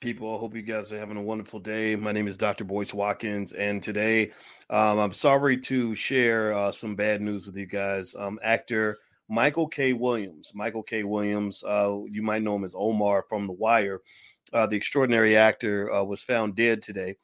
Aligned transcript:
people? 0.00 0.32
I 0.32 0.38
hope 0.38 0.54
you 0.54 0.62
guys 0.62 0.92
are 0.92 0.98
having 0.98 1.16
a 1.16 1.22
wonderful 1.22 1.58
day. 1.58 1.96
My 1.96 2.12
name 2.12 2.28
is 2.28 2.36
Dr. 2.36 2.64
Boyce 2.64 2.94
Watkins, 2.94 3.52
and 3.52 3.82
today 3.82 4.30
um, 4.70 4.98
I'm 4.98 5.12
sorry 5.12 5.56
to 5.58 5.94
share 5.96 6.52
uh, 6.52 6.70
some 6.70 6.94
bad 6.94 7.20
news 7.20 7.46
with 7.46 7.56
you 7.56 7.66
guys. 7.66 8.14
Um, 8.14 8.38
actor 8.42 8.98
Michael 9.28 9.66
K. 9.66 9.92
Williams, 9.94 10.52
Michael 10.54 10.84
K. 10.84 11.02
Williams, 11.02 11.64
uh, 11.64 11.98
you 12.08 12.22
might 12.22 12.42
know 12.42 12.54
him 12.54 12.64
as 12.64 12.76
Omar 12.78 13.24
from 13.28 13.48
The 13.48 13.52
Wire, 13.52 14.00
uh, 14.52 14.66
the 14.66 14.76
extraordinary 14.76 15.36
actor, 15.36 15.92
uh, 15.92 16.04
was 16.04 16.22
found 16.22 16.54
dead 16.54 16.80
today. 16.80 17.16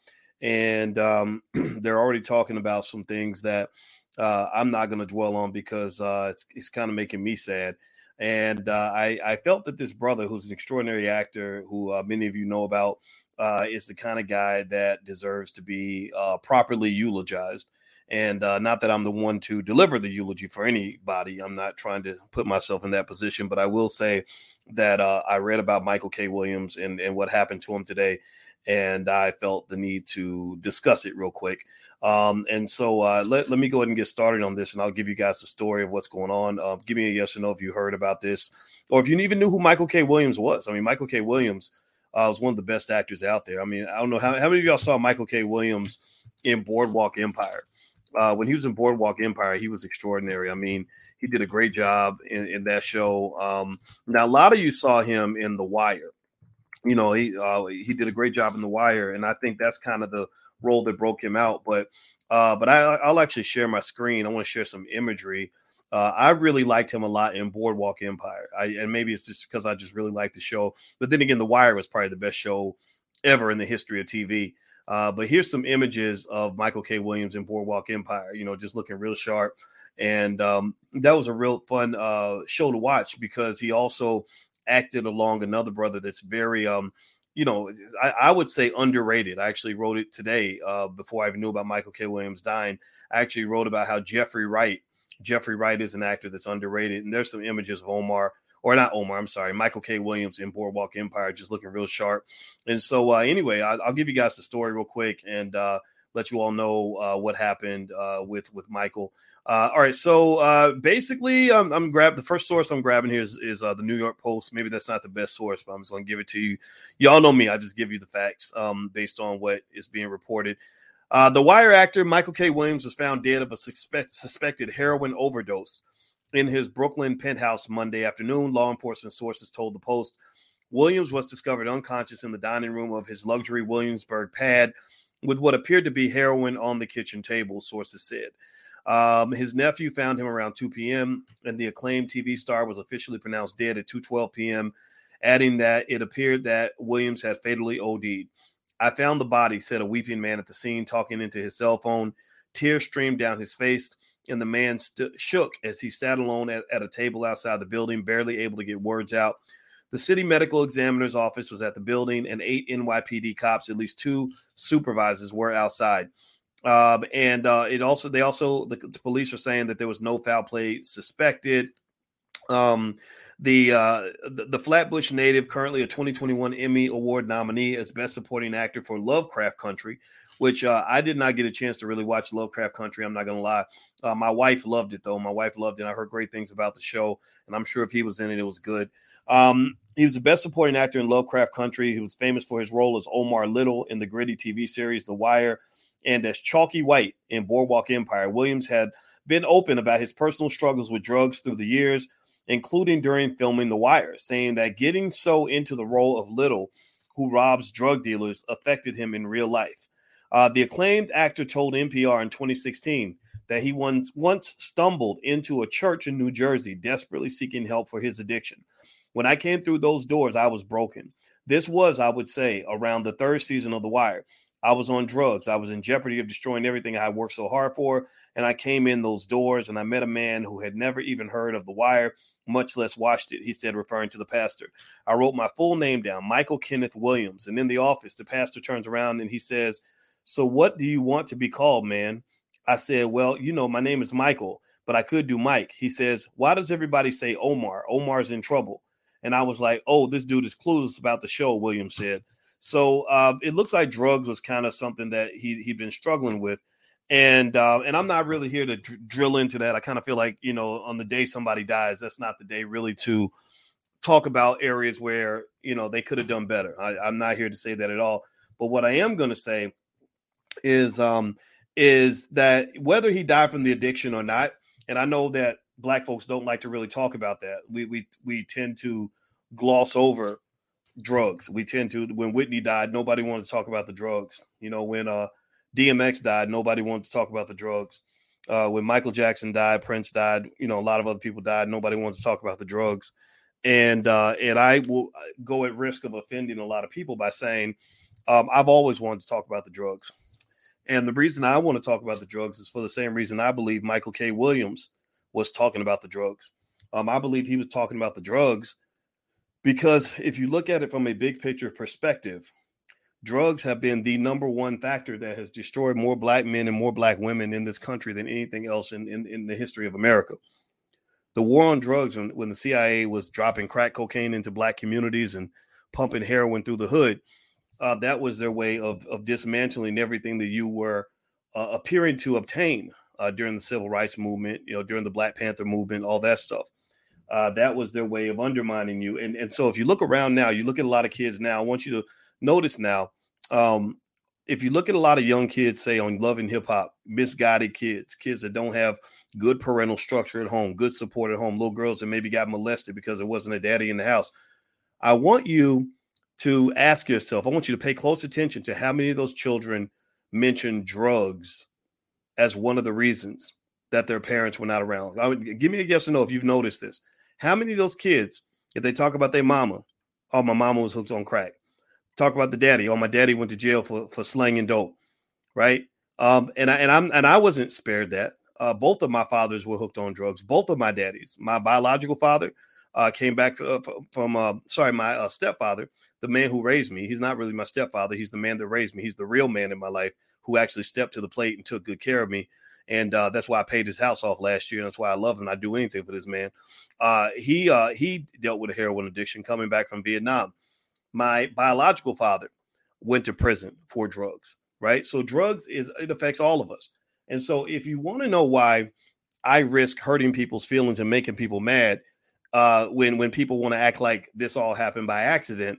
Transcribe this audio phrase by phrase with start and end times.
[0.42, 3.70] And um, they're already talking about some things that
[4.18, 7.36] uh, I'm not going to dwell on because uh, it's, it's kind of making me
[7.36, 7.76] sad.
[8.18, 12.26] And uh, I, I, felt that this brother, who's an extraordinary actor, who uh, many
[12.26, 13.00] of you know about,
[13.38, 17.70] uh, is the kind of guy that deserves to be uh, properly eulogized.
[18.08, 21.40] And uh, not that I'm the one to deliver the eulogy for anybody.
[21.40, 24.24] I'm not trying to put myself in that position, but I will say
[24.72, 26.28] that uh, I read about Michael K.
[26.28, 28.20] Williams and, and what happened to him today
[28.66, 31.64] and I felt the need to discuss it real quick.
[32.02, 34.82] Um, and so uh, let, let me go ahead and get started on this, and
[34.82, 36.58] I'll give you guys the story of what's going on.
[36.58, 38.50] Uh, give me a yes or no if you heard about this,
[38.90, 40.02] or if you even knew who Michael K.
[40.02, 40.68] Williams was.
[40.68, 41.22] I mean, Michael K.
[41.22, 41.70] Williams
[42.12, 43.62] uh, was one of the best actors out there.
[43.62, 45.44] I mean, I don't know how, how many of y'all saw Michael K.
[45.44, 45.98] Williams
[46.44, 47.64] in Boardwalk Empire.
[48.14, 50.50] Uh, when he was in Boardwalk Empire, he was extraordinary.
[50.50, 50.86] I mean,
[51.18, 53.40] he did a great job in, in that show.
[53.40, 56.10] Um, now, a lot of you saw him in The Wire
[56.84, 59.58] you know, he uh, he did a great job in The Wire, and I think
[59.58, 60.26] that's kind of the
[60.62, 61.62] role that broke him out.
[61.64, 61.88] But
[62.30, 64.26] uh, but I, I'll actually share my screen.
[64.26, 65.52] I want to share some imagery.
[65.92, 68.48] Uh, I really liked him a lot in Boardwalk Empire.
[68.58, 70.74] I, and maybe it's just because I just really liked the show.
[70.98, 72.76] But then again, The Wire was probably the best show
[73.22, 74.54] ever in the history of TV.
[74.88, 76.98] Uh, but here's some images of Michael K.
[76.98, 78.34] Williams in Boardwalk Empire.
[78.34, 79.56] You know, just looking real sharp,
[79.98, 84.26] and um, that was a real fun uh, show to watch because he also
[84.66, 86.92] acted along another brother that's very um
[87.34, 87.70] you know
[88.02, 89.38] I, I would say underrated.
[89.38, 92.06] I actually wrote it today uh before i even knew about michael k.
[92.06, 92.78] Williams dying.
[93.10, 94.82] I actually wrote about how jeffrey wright
[95.22, 97.04] jeffrey wright is an actor that's underrated.
[97.04, 98.32] And there's some images of omar
[98.64, 99.98] or not Omar, I'm sorry, Michael K.
[99.98, 102.24] Williams in Boardwalk Empire, just looking real sharp.
[102.66, 105.80] And so, uh, anyway, I, will give you guys the story real quick, and uh,
[106.14, 109.12] let you all know uh, what happened uh, with with Michael.
[109.46, 113.20] Uh, all right, so uh, basically, I'm, I'm grab the first source I'm grabbing here
[113.20, 114.54] is, is uh, the New York Post.
[114.54, 116.56] Maybe that's not the best source, but I'm just going to give it to you.
[116.98, 120.08] Y'all know me; I just give you the facts um, based on what is being
[120.08, 120.56] reported.
[121.10, 122.50] Uh, the Wire actor Michael K.
[122.50, 125.82] Williams was found dead of a suspect, suspected heroin overdose
[126.32, 128.52] in his Brooklyn penthouse Monday afternoon.
[128.52, 130.16] Law enforcement sources told the Post.
[130.70, 134.72] Williams was discovered unconscious in the dining room of his luxury Williamsburg pad
[135.24, 138.30] with what appeared to be heroin on the kitchen table, sources said.
[138.86, 143.18] Um, his nephew found him around 2 p.m., and the acclaimed TV star was officially
[143.18, 144.74] pronounced dead at 2:12 p.m.,
[145.22, 148.28] adding that it appeared that Williams had fatally OD'd.
[148.78, 151.78] I found the body, said a weeping man at the scene, talking into his cell
[151.78, 152.12] phone.
[152.52, 153.96] Tears streamed down his face,
[154.28, 157.66] and the man st- shook as he sat alone at, at a table outside the
[157.66, 159.36] building, barely able to get words out.
[159.94, 163.96] The city medical examiner's office was at the building, and eight NYPD cops, at least
[163.96, 166.08] two supervisors, were outside.
[166.64, 170.00] Um, and uh, it also, they also, the, the, police are saying that there was
[170.00, 171.70] no foul play suspected.
[172.48, 172.96] Um,
[173.38, 178.52] the, uh, the, the Flatbush native, currently a 2021 Emmy Award nominee as Best Supporting
[178.52, 180.00] Actor for Lovecraft Country,
[180.38, 183.04] which uh, I did not get a chance to really watch Lovecraft Country.
[183.04, 183.64] I'm not gonna lie.
[184.02, 185.18] Uh, my wife loved it though.
[185.18, 185.86] My wife loved it.
[185.86, 188.38] I heard great things about the show, and I'm sure if he was in it,
[188.38, 188.90] it was good.
[189.28, 191.92] Um, he was the best supporting actor in Lovecraft Country.
[191.92, 195.14] He was famous for his role as Omar Little in the gritty TV series The
[195.14, 195.60] Wire
[196.04, 198.28] and as Chalky White in Boardwalk Empire.
[198.28, 198.90] Williams had
[199.26, 202.08] been open about his personal struggles with drugs through the years,
[202.48, 206.70] including during filming The Wire, saying that getting so into the role of Little,
[207.16, 209.88] who robs drug dealers, affected him in real life.
[210.34, 213.14] Uh, the acclaimed actor told NPR in 2016
[213.48, 218.00] that he once once stumbled into a church in New Jersey, desperately seeking help for
[218.00, 218.64] his addiction.
[219.12, 221.12] When I came through those doors, I was broken.
[221.46, 224.24] This was, I would say, around the third season of The Wire.
[224.60, 225.46] I was on drugs.
[225.46, 228.08] I was in jeopardy of destroying everything I worked so hard for.
[228.34, 231.28] And I came in those doors and I met a man who had never even
[231.28, 232.14] heard of The Wire,
[232.48, 234.72] much less watched it, he said, referring to the pastor.
[235.06, 237.46] I wrote my full name down, Michael Kenneth Williams.
[237.46, 239.80] And in the office, the pastor turns around and he says,
[240.24, 242.22] So what do you want to be called, man?
[242.66, 245.72] I said, Well, you know, my name is Michael, but I could do Mike.
[245.76, 247.84] He says, Why does everybody say Omar?
[247.88, 248.82] Omar's in trouble.
[249.24, 252.22] And I was like, oh, this dude is clueless about the show, William said.
[252.60, 256.40] So uh, it looks like drugs was kind of something that he, he'd been struggling
[256.40, 256.60] with.
[257.10, 259.74] And uh, and I'm not really here to dr- drill into that.
[259.74, 262.46] I kind of feel like, you know, on the day somebody dies, that's not the
[262.46, 263.30] day really to
[264.00, 266.80] talk about areas where, you know, they could have done better.
[266.80, 268.24] I, I'm not here to say that at all.
[268.58, 269.74] But what I am going to say
[270.62, 271.36] is um,
[271.76, 274.52] is that whether he died from the addiction or not,
[274.88, 277.58] and I know that black folks don't like to really talk about that.
[277.70, 279.10] We we we tend to
[279.54, 280.40] gloss over
[281.02, 281.50] drugs.
[281.50, 284.40] We tend to when Whitney died, nobody wanted to talk about the drugs.
[284.60, 285.28] You know, when uh
[285.76, 288.00] DMX died, nobody wanted to talk about the drugs.
[288.48, 291.68] Uh, when Michael Jackson died, Prince died, you know, a lot of other people died.
[291.68, 293.10] Nobody wanted to talk about the drugs.
[293.64, 297.16] And uh, and I will uh, go at risk of offending a lot of people
[297.16, 297.76] by saying
[298.28, 300.12] um, I've always wanted to talk about the drugs.
[300.86, 303.40] And the reason I want to talk about the drugs is for the same reason
[303.40, 304.30] I believe Michael K.
[304.30, 304.90] Williams
[305.32, 306.50] was talking about the drugs.
[306.92, 308.76] Um, I believe he was talking about the drugs
[309.62, 312.52] because if you look at it from a big picture perspective,
[313.24, 316.92] drugs have been the number one factor that has destroyed more black men and more
[316.92, 320.34] black women in this country than anything else in, in, in the history of America.
[321.34, 325.34] The war on drugs, when, when the CIA was dropping crack cocaine into black communities
[325.34, 325.48] and
[325.92, 327.20] pumping heroin through the hood,
[327.84, 331.06] uh, that was their way of, of dismantling everything that you were
[331.54, 335.36] uh, appearing to obtain uh, during the civil rights movement, you know, during the Black
[335.36, 336.66] Panther movement, all that stuff.
[337.30, 339.18] Uh, that was their way of undermining you.
[339.18, 341.40] And and so if you look around now, you look at a lot of kids
[341.40, 341.58] now.
[341.58, 342.04] I want you to
[342.40, 343.10] notice now.
[343.50, 343.98] Um,
[344.46, 346.94] if you look at a lot of young kids, say on Love and Hip Hop,
[347.04, 348.98] misguided kids, kids that don't have
[349.36, 352.94] good parental structure at home, good support at home, little girls that maybe got molested
[352.94, 354.32] because there wasn't a daddy in the house.
[355.02, 355.90] I want you
[356.40, 359.34] to ask yourself, I want you to pay close attention to how many of those
[359.34, 359.90] children
[360.32, 361.66] mention drugs
[362.36, 363.54] as one of the reasons
[363.92, 365.20] that their parents were not around.
[365.20, 367.00] I would, give me a yes or no if you've noticed this.
[367.38, 368.42] How many of those kids,
[368.74, 369.80] if they talk about their mama,
[370.32, 371.52] oh, my mama was hooked on crack.
[372.16, 374.94] Talk about the daddy, oh, my daddy went to jail for, for slanging dope,
[375.54, 375.84] right?
[376.18, 378.34] Um, and I and I'm and I wasn't spared that.
[378.60, 380.42] Uh, both of my fathers were hooked on drugs.
[380.42, 382.52] Both of my daddies, my biological father
[382.94, 383.80] uh, came back uh,
[384.12, 385.88] from uh, sorry, my uh, stepfather,
[386.20, 387.06] the man who raised me.
[387.06, 388.14] He's not really my stepfather.
[388.14, 389.02] He's the man that raised me.
[389.02, 390.12] He's the real man in my life
[390.42, 392.48] who actually stepped to the plate and took good care of me
[392.88, 394.80] and uh, that's why I paid his house off last year.
[394.80, 395.48] And that's why I love him.
[395.48, 396.50] I do anything for this man.
[397.00, 400.52] Uh, he he dealt with a heroin addiction coming back from Vietnam.
[401.12, 402.50] My biological father
[403.00, 404.56] went to prison for drugs.
[404.80, 406.90] Right, so drugs is it affects all of us.
[407.28, 408.90] And so if you want to know why
[409.42, 412.02] I risk hurting people's feelings and making people mad
[412.54, 415.78] uh, when when people want to act like this all happened by accident,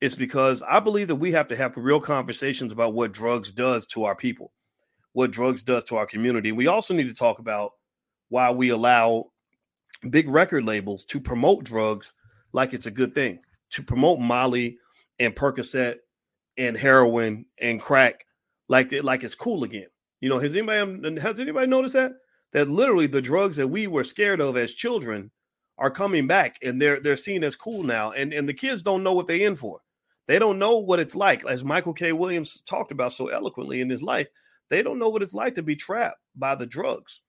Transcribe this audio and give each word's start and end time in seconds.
it's 0.00 0.14
because 0.14 0.62
I 0.62 0.80
believe 0.80 1.08
that 1.08 1.16
we 1.16 1.32
have 1.32 1.48
to 1.48 1.56
have 1.56 1.76
real 1.76 2.00
conversations 2.00 2.72
about 2.72 2.94
what 2.94 3.12
drugs 3.12 3.52
does 3.52 3.86
to 3.88 4.04
our 4.04 4.16
people 4.16 4.52
what 5.16 5.30
drugs 5.30 5.62
does 5.62 5.82
to 5.82 5.96
our 5.96 6.04
community. 6.04 6.52
We 6.52 6.66
also 6.66 6.92
need 6.92 7.08
to 7.08 7.14
talk 7.14 7.38
about 7.38 7.72
why 8.28 8.50
we 8.50 8.68
allow 8.68 9.30
big 10.10 10.28
record 10.28 10.64
labels 10.64 11.06
to 11.06 11.18
promote 11.18 11.64
drugs 11.64 12.12
like 12.52 12.74
it's 12.74 12.84
a 12.84 12.90
good 12.90 13.14
thing, 13.14 13.38
to 13.70 13.82
promote 13.82 14.20
Molly 14.20 14.76
and 15.18 15.34
Percocet 15.34 15.96
and 16.58 16.76
heroin 16.76 17.46
and 17.58 17.80
crack 17.80 18.26
like 18.68 18.92
like 19.02 19.24
it's 19.24 19.34
cool 19.34 19.64
again. 19.64 19.86
You 20.20 20.28
know, 20.28 20.38
has 20.38 20.54
anybody 20.54 21.18
has 21.18 21.40
anybody 21.40 21.66
noticed 21.66 21.94
that? 21.94 22.12
That 22.52 22.68
literally 22.68 23.06
the 23.06 23.22
drugs 23.22 23.56
that 23.56 23.68
we 23.68 23.86
were 23.86 24.04
scared 24.04 24.42
of 24.42 24.58
as 24.58 24.74
children 24.74 25.30
are 25.78 25.90
coming 25.90 26.26
back 26.26 26.58
and 26.62 26.80
they're 26.80 27.00
they're 27.00 27.16
seen 27.16 27.44
as 27.44 27.56
cool 27.56 27.82
now. 27.82 28.12
And 28.12 28.32
and 28.32 28.48
the 28.48 28.54
kids 28.54 28.82
don't 28.82 29.02
know 29.02 29.12
what 29.12 29.26
they're 29.26 29.46
in 29.46 29.56
for. 29.56 29.80
They 30.26 30.38
don't 30.38 30.58
know 30.58 30.78
what 30.78 30.98
it's 30.98 31.14
like, 31.14 31.44
as 31.46 31.64
Michael 31.64 31.94
K. 31.94 32.12
Williams 32.12 32.60
talked 32.62 32.90
about 32.90 33.12
so 33.12 33.28
eloquently 33.28 33.80
in 33.80 33.88
his 33.88 34.02
life. 34.02 34.28
They 34.70 34.82
don't 34.82 34.98
know 34.98 35.08
what 35.08 35.22
it's 35.22 35.34
like 35.34 35.54
to 35.54 35.62
be 35.62 35.76
trapped 35.76 36.20
by 36.34 36.56
the 36.56 36.66
drugs. 36.66 37.20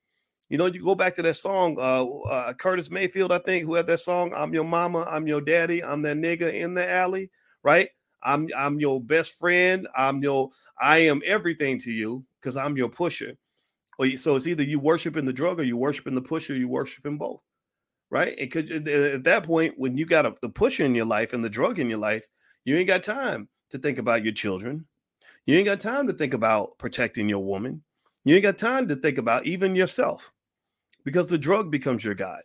You 0.50 0.58
know, 0.58 0.66
you 0.66 0.82
go 0.84 0.96
back 0.96 1.14
to 1.16 1.22
that 1.24 1.36
song, 1.36 1.78
uh, 1.78 2.06
uh, 2.06 2.54
Curtis 2.54 2.90
Mayfield, 2.90 3.32
I 3.32 3.40
think, 3.40 3.66
who 3.66 3.76
had 3.76 3.86
that 3.88 4.00
song, 4.00 4.34
I'm 4.34 4.54
your 4.54 4.64
mama, 4.64 5.06
I'm 5.10 5.28
your 5.28 5.42
daddy, 5.42 5.84
I'm 5.84 6.02
that 6.04 6.18
nigga 6.18 6.54
in 6.54 6.74
the 6.74 6.90
alley, 6.90 7.30
right? 7.64 7.90
I'm 8.24 8.50
I'm 8.56 8.80
your 8.80 9.02
best 9.02 9.38
friend. 9.38 9.88
I'm 9.96 10.22
your 10.22 10.50
I 10.80 11.00
am 11.00 11.22
everything 11.26 11.80
to 11.80 11.92
you 11.92 12.26
because 12.42 12.58
I'm 12.58 12.78
your 12.78 12.90
pusher. 12.90 13.38
Or 14.00 14.10
so 14.18 14.36
it's 14.36 14.48
either 14.48 14.64
you 14.64 14.80
worshiping 14.80 15.26
the 15.26 15.34
drug 15.34 15.60
or 15.60 15.64
you 15.64 15.78
worshiping 15.78 16.16
the 16.16 16.22
pusher, 16.22 16.56
you 16.56 16.68
worshiping 16.68 17.18
both, 17.18 17.44
right? 18.10 18.38
And 18.40 18.52
cause 18.52 18.70
at 18.72 19.24
that 19.24 19.44
point, 19.44 19.76
when 19.78 19.98
you 19.98 20.06
got 20.06 20.26
a, 20.26 20.36
the 20.42 20.50
pusher 20.50 20.84
in 20.84 20.96
your 20.96 21.06
life 21.06 21.34
and 21.34 21.44
the 21.44 21.50
drug 21.50 21.80
in 21.80 21.90
your 21.90 22.00
life, 22.00 22.28
you 22.66 22.78
ain't 22.78 22.88
got 22.88 23.04
time 23.04 23.48
to 23.70 23.78
think 23.78 23.98
about 23.98 24.24
your 24.24 24.34
children. 24.34 24.86
You 25.46 25.58
ain't 25.58 25.66
got 25.66 25.80
time 25.80 26.08
to 26.08 26.14
think 26.14 26.34
about 26.34 26.78
protecting 26.78 27.30
your 27.30 27.44
woman. 27.44 27.84
You 28.24 28.36
ain't 28.36 28.44
got 28.44 28.58
time 28.58 28.88
to 28.90 28.96
think 28.96 29.18
about 29.18 29.46
even 29.46 29.76
yourself 29.76 30.34
because 31.06 31.30
the 31.30 31.38
drug 31.38 31.72
becomes 31.72 32.04
your 32.04 32.16
god, 32.16 32.42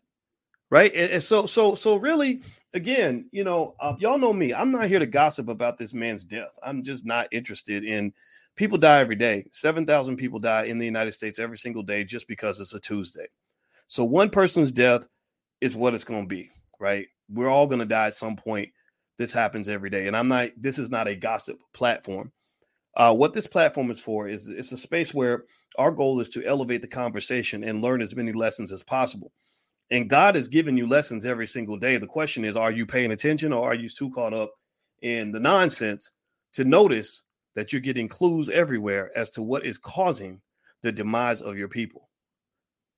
Right. 0.71 0.91
And, 0.95 1.11
and 1.11 1.23
so, 1.23 1.45
so, 1.45 1.75
so 1.75 1.97
really, 1.97 2.41
again, 2.73 3.29
you 3.31 3.45
know, 3.45 3.75
uh, 3.79 3.95
y'all 3.99 4.17
know 4.17 4.33
me. 4.33 4.55
I'm 4.55 4.71
not 4.71 4.87
here 4.89 5.01
to 5.01 5.07
gossip 5.07 5.49
about 5.49 5.77
this 5.77 5.93
man's 5.93 6.25
death. 6.25 6.59
I'm 6.63 6.83
just 6.83 7.05
not 7.05 7.29
interested 7.31 7.85
in 7.85 8.15
people 8.57 8.79
die 8.79 9.01
every 9.01 9.17
day. 9.17 9.45
7,000 9.53 10.17
people 10.17 10.39
die 10.39 10.65
in 10.65 10.79
the 10.79 10.87
United 10.87 11.13
States 11.13 11.39
every 11.39 11.59
single 11.59 11.83
day 11.83 12.05
just 12.05 12.27
because 12.27 12.59
it's 12.59 12.73
a 12.73 12.81
Tuesday. 12.81 13.27
So 13.87 14.03
one 14.05 14.31
person's 14.31 14.73
death 14.73 15.07
is 15.63 15.77
what 15.77 15.95
it's 15.95 16.05
going 16.05 16.25
to 16.25 16.29
be. 16.29 16.51
Right. 16.79 17.07
We're 17.31 17.49
all 17.49 17.69
going 17.69 17.79
to 17.79 17.87
die 17.87 18.09
at 18.09 18.15
some 18.15 18.37
point. 18.37 18.71
This 19.17 19.33
happens 19.33 19.69
every 19.69 19.89
day. 19.89 20.09
And 20.09 20.17
I'm 20.17 20.27
not, 20.29 20.51
this 20.57 20.79
is 20.79 20.91
not 20.91 21.07
a 21.07 21.15
gossip 21.15 21.57
platform. 21.73 22.33
Uh, 22.97 23.15
what 23.15 23.33
this 23.33 23.47
platform 23.47 23.91
is 23.91 24.01
for 24.01 24.27
is 24.29 24.49
it's 24.49 24.73
a 24.73 24.77
space 24.77 25.15
where 25.15 25.45
our 25.79 25.93
goal 25.93 26.21
is 26.21 26.29
to 26.31 26.45
elevate 26.45 26.83
the 26.83 26.89
conversation 26.89 27.63
and 27.63 27.81
learn 27.81 28.03
as 28.03 28.17
many 28.17 28.33
lessons 28.33 28.73
as 28.73 28.83
possible. 28.83 29.33
And 29.91 30.11
God 30.11 30.35
has 30.35 30.49
given 30.49 30.77
you 30.77 30.87
lessons 30.87 31.25
every 31.25 31.47
single 31.47 31.77
day. 31.77 31.97
The 31.97 32.07
question 32.07 32.45
is, 32.45 32.57
are 32.57 32.73
you 32.73 32.85
paying 32.85 33.13
attention 33.13 33.53
or 33.53 33.71
are 33.71 33.75
you 33.75 33.89
too 33.89 34.11
caught 34.11 34.35
up 34.35 34.53
in 35.01 35.31
the 35.31 35.41
nonsense 35.41 36.11
to 36.55 36.65
notice 36.65 37.23
that 37.55 37.73
you're 37.73 37.81
getting 37.81 38.09
clues 38.09 38.49
everywhere 38.49 39.17
as 39.17 39.31
to 39.31 39.43
what 39.43 39.65
is 39.65 39.79
causing 39.79 40.41
the 40.83 40.93
demise 40.93 41.41
of 41.41 41.57
your 41.57 41.69
people? 41.69 42.09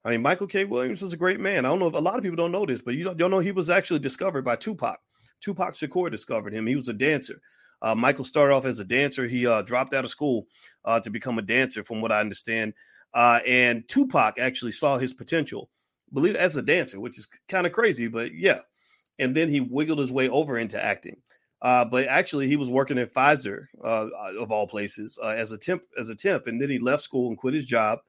I 0.05 0.11
mean, 0.11 0.23
Michael 0.23 0.47
K. 0.47 0.65
Williams 0.65 1.03
is 1.03 1.13
a 1.13 1.17
great 1.17 1.41
man. 1.41 1.65
I 1.65 1.69
don't 1.69 1.79
know 1.79 1.87
if 1.87 1.95
a 1.95 1.99
lot 1.99 2.17
of 2.17 2.23
people 2.23 2.37
don't 2.37 2.53
know 2.53 2.67
this, 2.67 2.83
but 2.83 2.95
you 2.95 3.05
don't, 3.05 3.17
don't 3.17 3.31
know 3.31 3.39
he 3.39 3.53
was 3.53 3.71
actually 3.71 4.01
discovered 4.01 4.45
by 4.45 4.57
Tupac. 4.57 4.99
Tupac 5.41 5.75
Shakur 5.75 6.11
discovered 6.11 6.53
him. 6.53 6.67
He 6.67 6.77
was 6.77 6.89
a 6.89 6.93
dancer. 6.93 7.41
Uh, 7.81 7.95
Michael 7.95 8.25
started 8.25 8.55
off 8.55 8.65
as 8.65 8.81
a 8.81 8.85
dancer. 8.85 9.27
He 9.27 9.47
uh, 9.47 9.63
dropped 9.63 9.95
out 9.95 10.05
of 10.05 10.11
school 10.11 10.47
uh, 10.85 11.01
to 11.01 11.11
become 11.11 11.39
a 11.39 11.43
dancer, 11.43 11.85
from 11.85 12.01
what 12.01 12.13
I 12.13 12.21
understand. 12.21 12.75
Uh, 13.13 13.41
and 13.47 13.87
Tupac 13.89 14.39
actually 14.39 14.73
saw 14.73 14.99
his 14.99 15.13
potential, 15.13 15.71
believe 16.13 16.35
as 16.35 16.57
a 16.57 16.63
dancer, 16.63 17.01
which 17.01 17.19
is 17.19 17.29
kind 17.49 17.67
of 17.67 17.73
crazy, 17.73 18.09
but 18.09 18.35
yeah. 18.35 18.61
And 19.19 19.35
then 19.35 19.49
he 19.49 19.61
wiggled 19.61 19.99
his 20.01 20.13
way 20.13 20.29
over 20.29 20.59
into 20.59 20.83
acting. 20.83 21.17
Uh, 21.63 21.85
but 21.85 22.07
actually, 22.09 22.47
he 22.47 22.57
was 22.57 22.69
working 22.69 22.99
at 22.99 23.15
Pfizer, 23.15 23.67
uh, 23.83 24.09
of 24.39 24.51
all 24.51 24.67
places, 24.67 25.19
as 25.25 25.53
a 25.53 25.57
temp. 25.57 25.83
As 25.99 26.11
a 26.11 26.15
temp, 26.15 26.47
and 26.47 26.61
then 26.61 26.69
he 26.69 26.79
left 26.79 27.03
school 27.03 27.29
and 27.29 27.39
quit 27.39 27.55
his 27.55 27.65
job, 27.65 28.01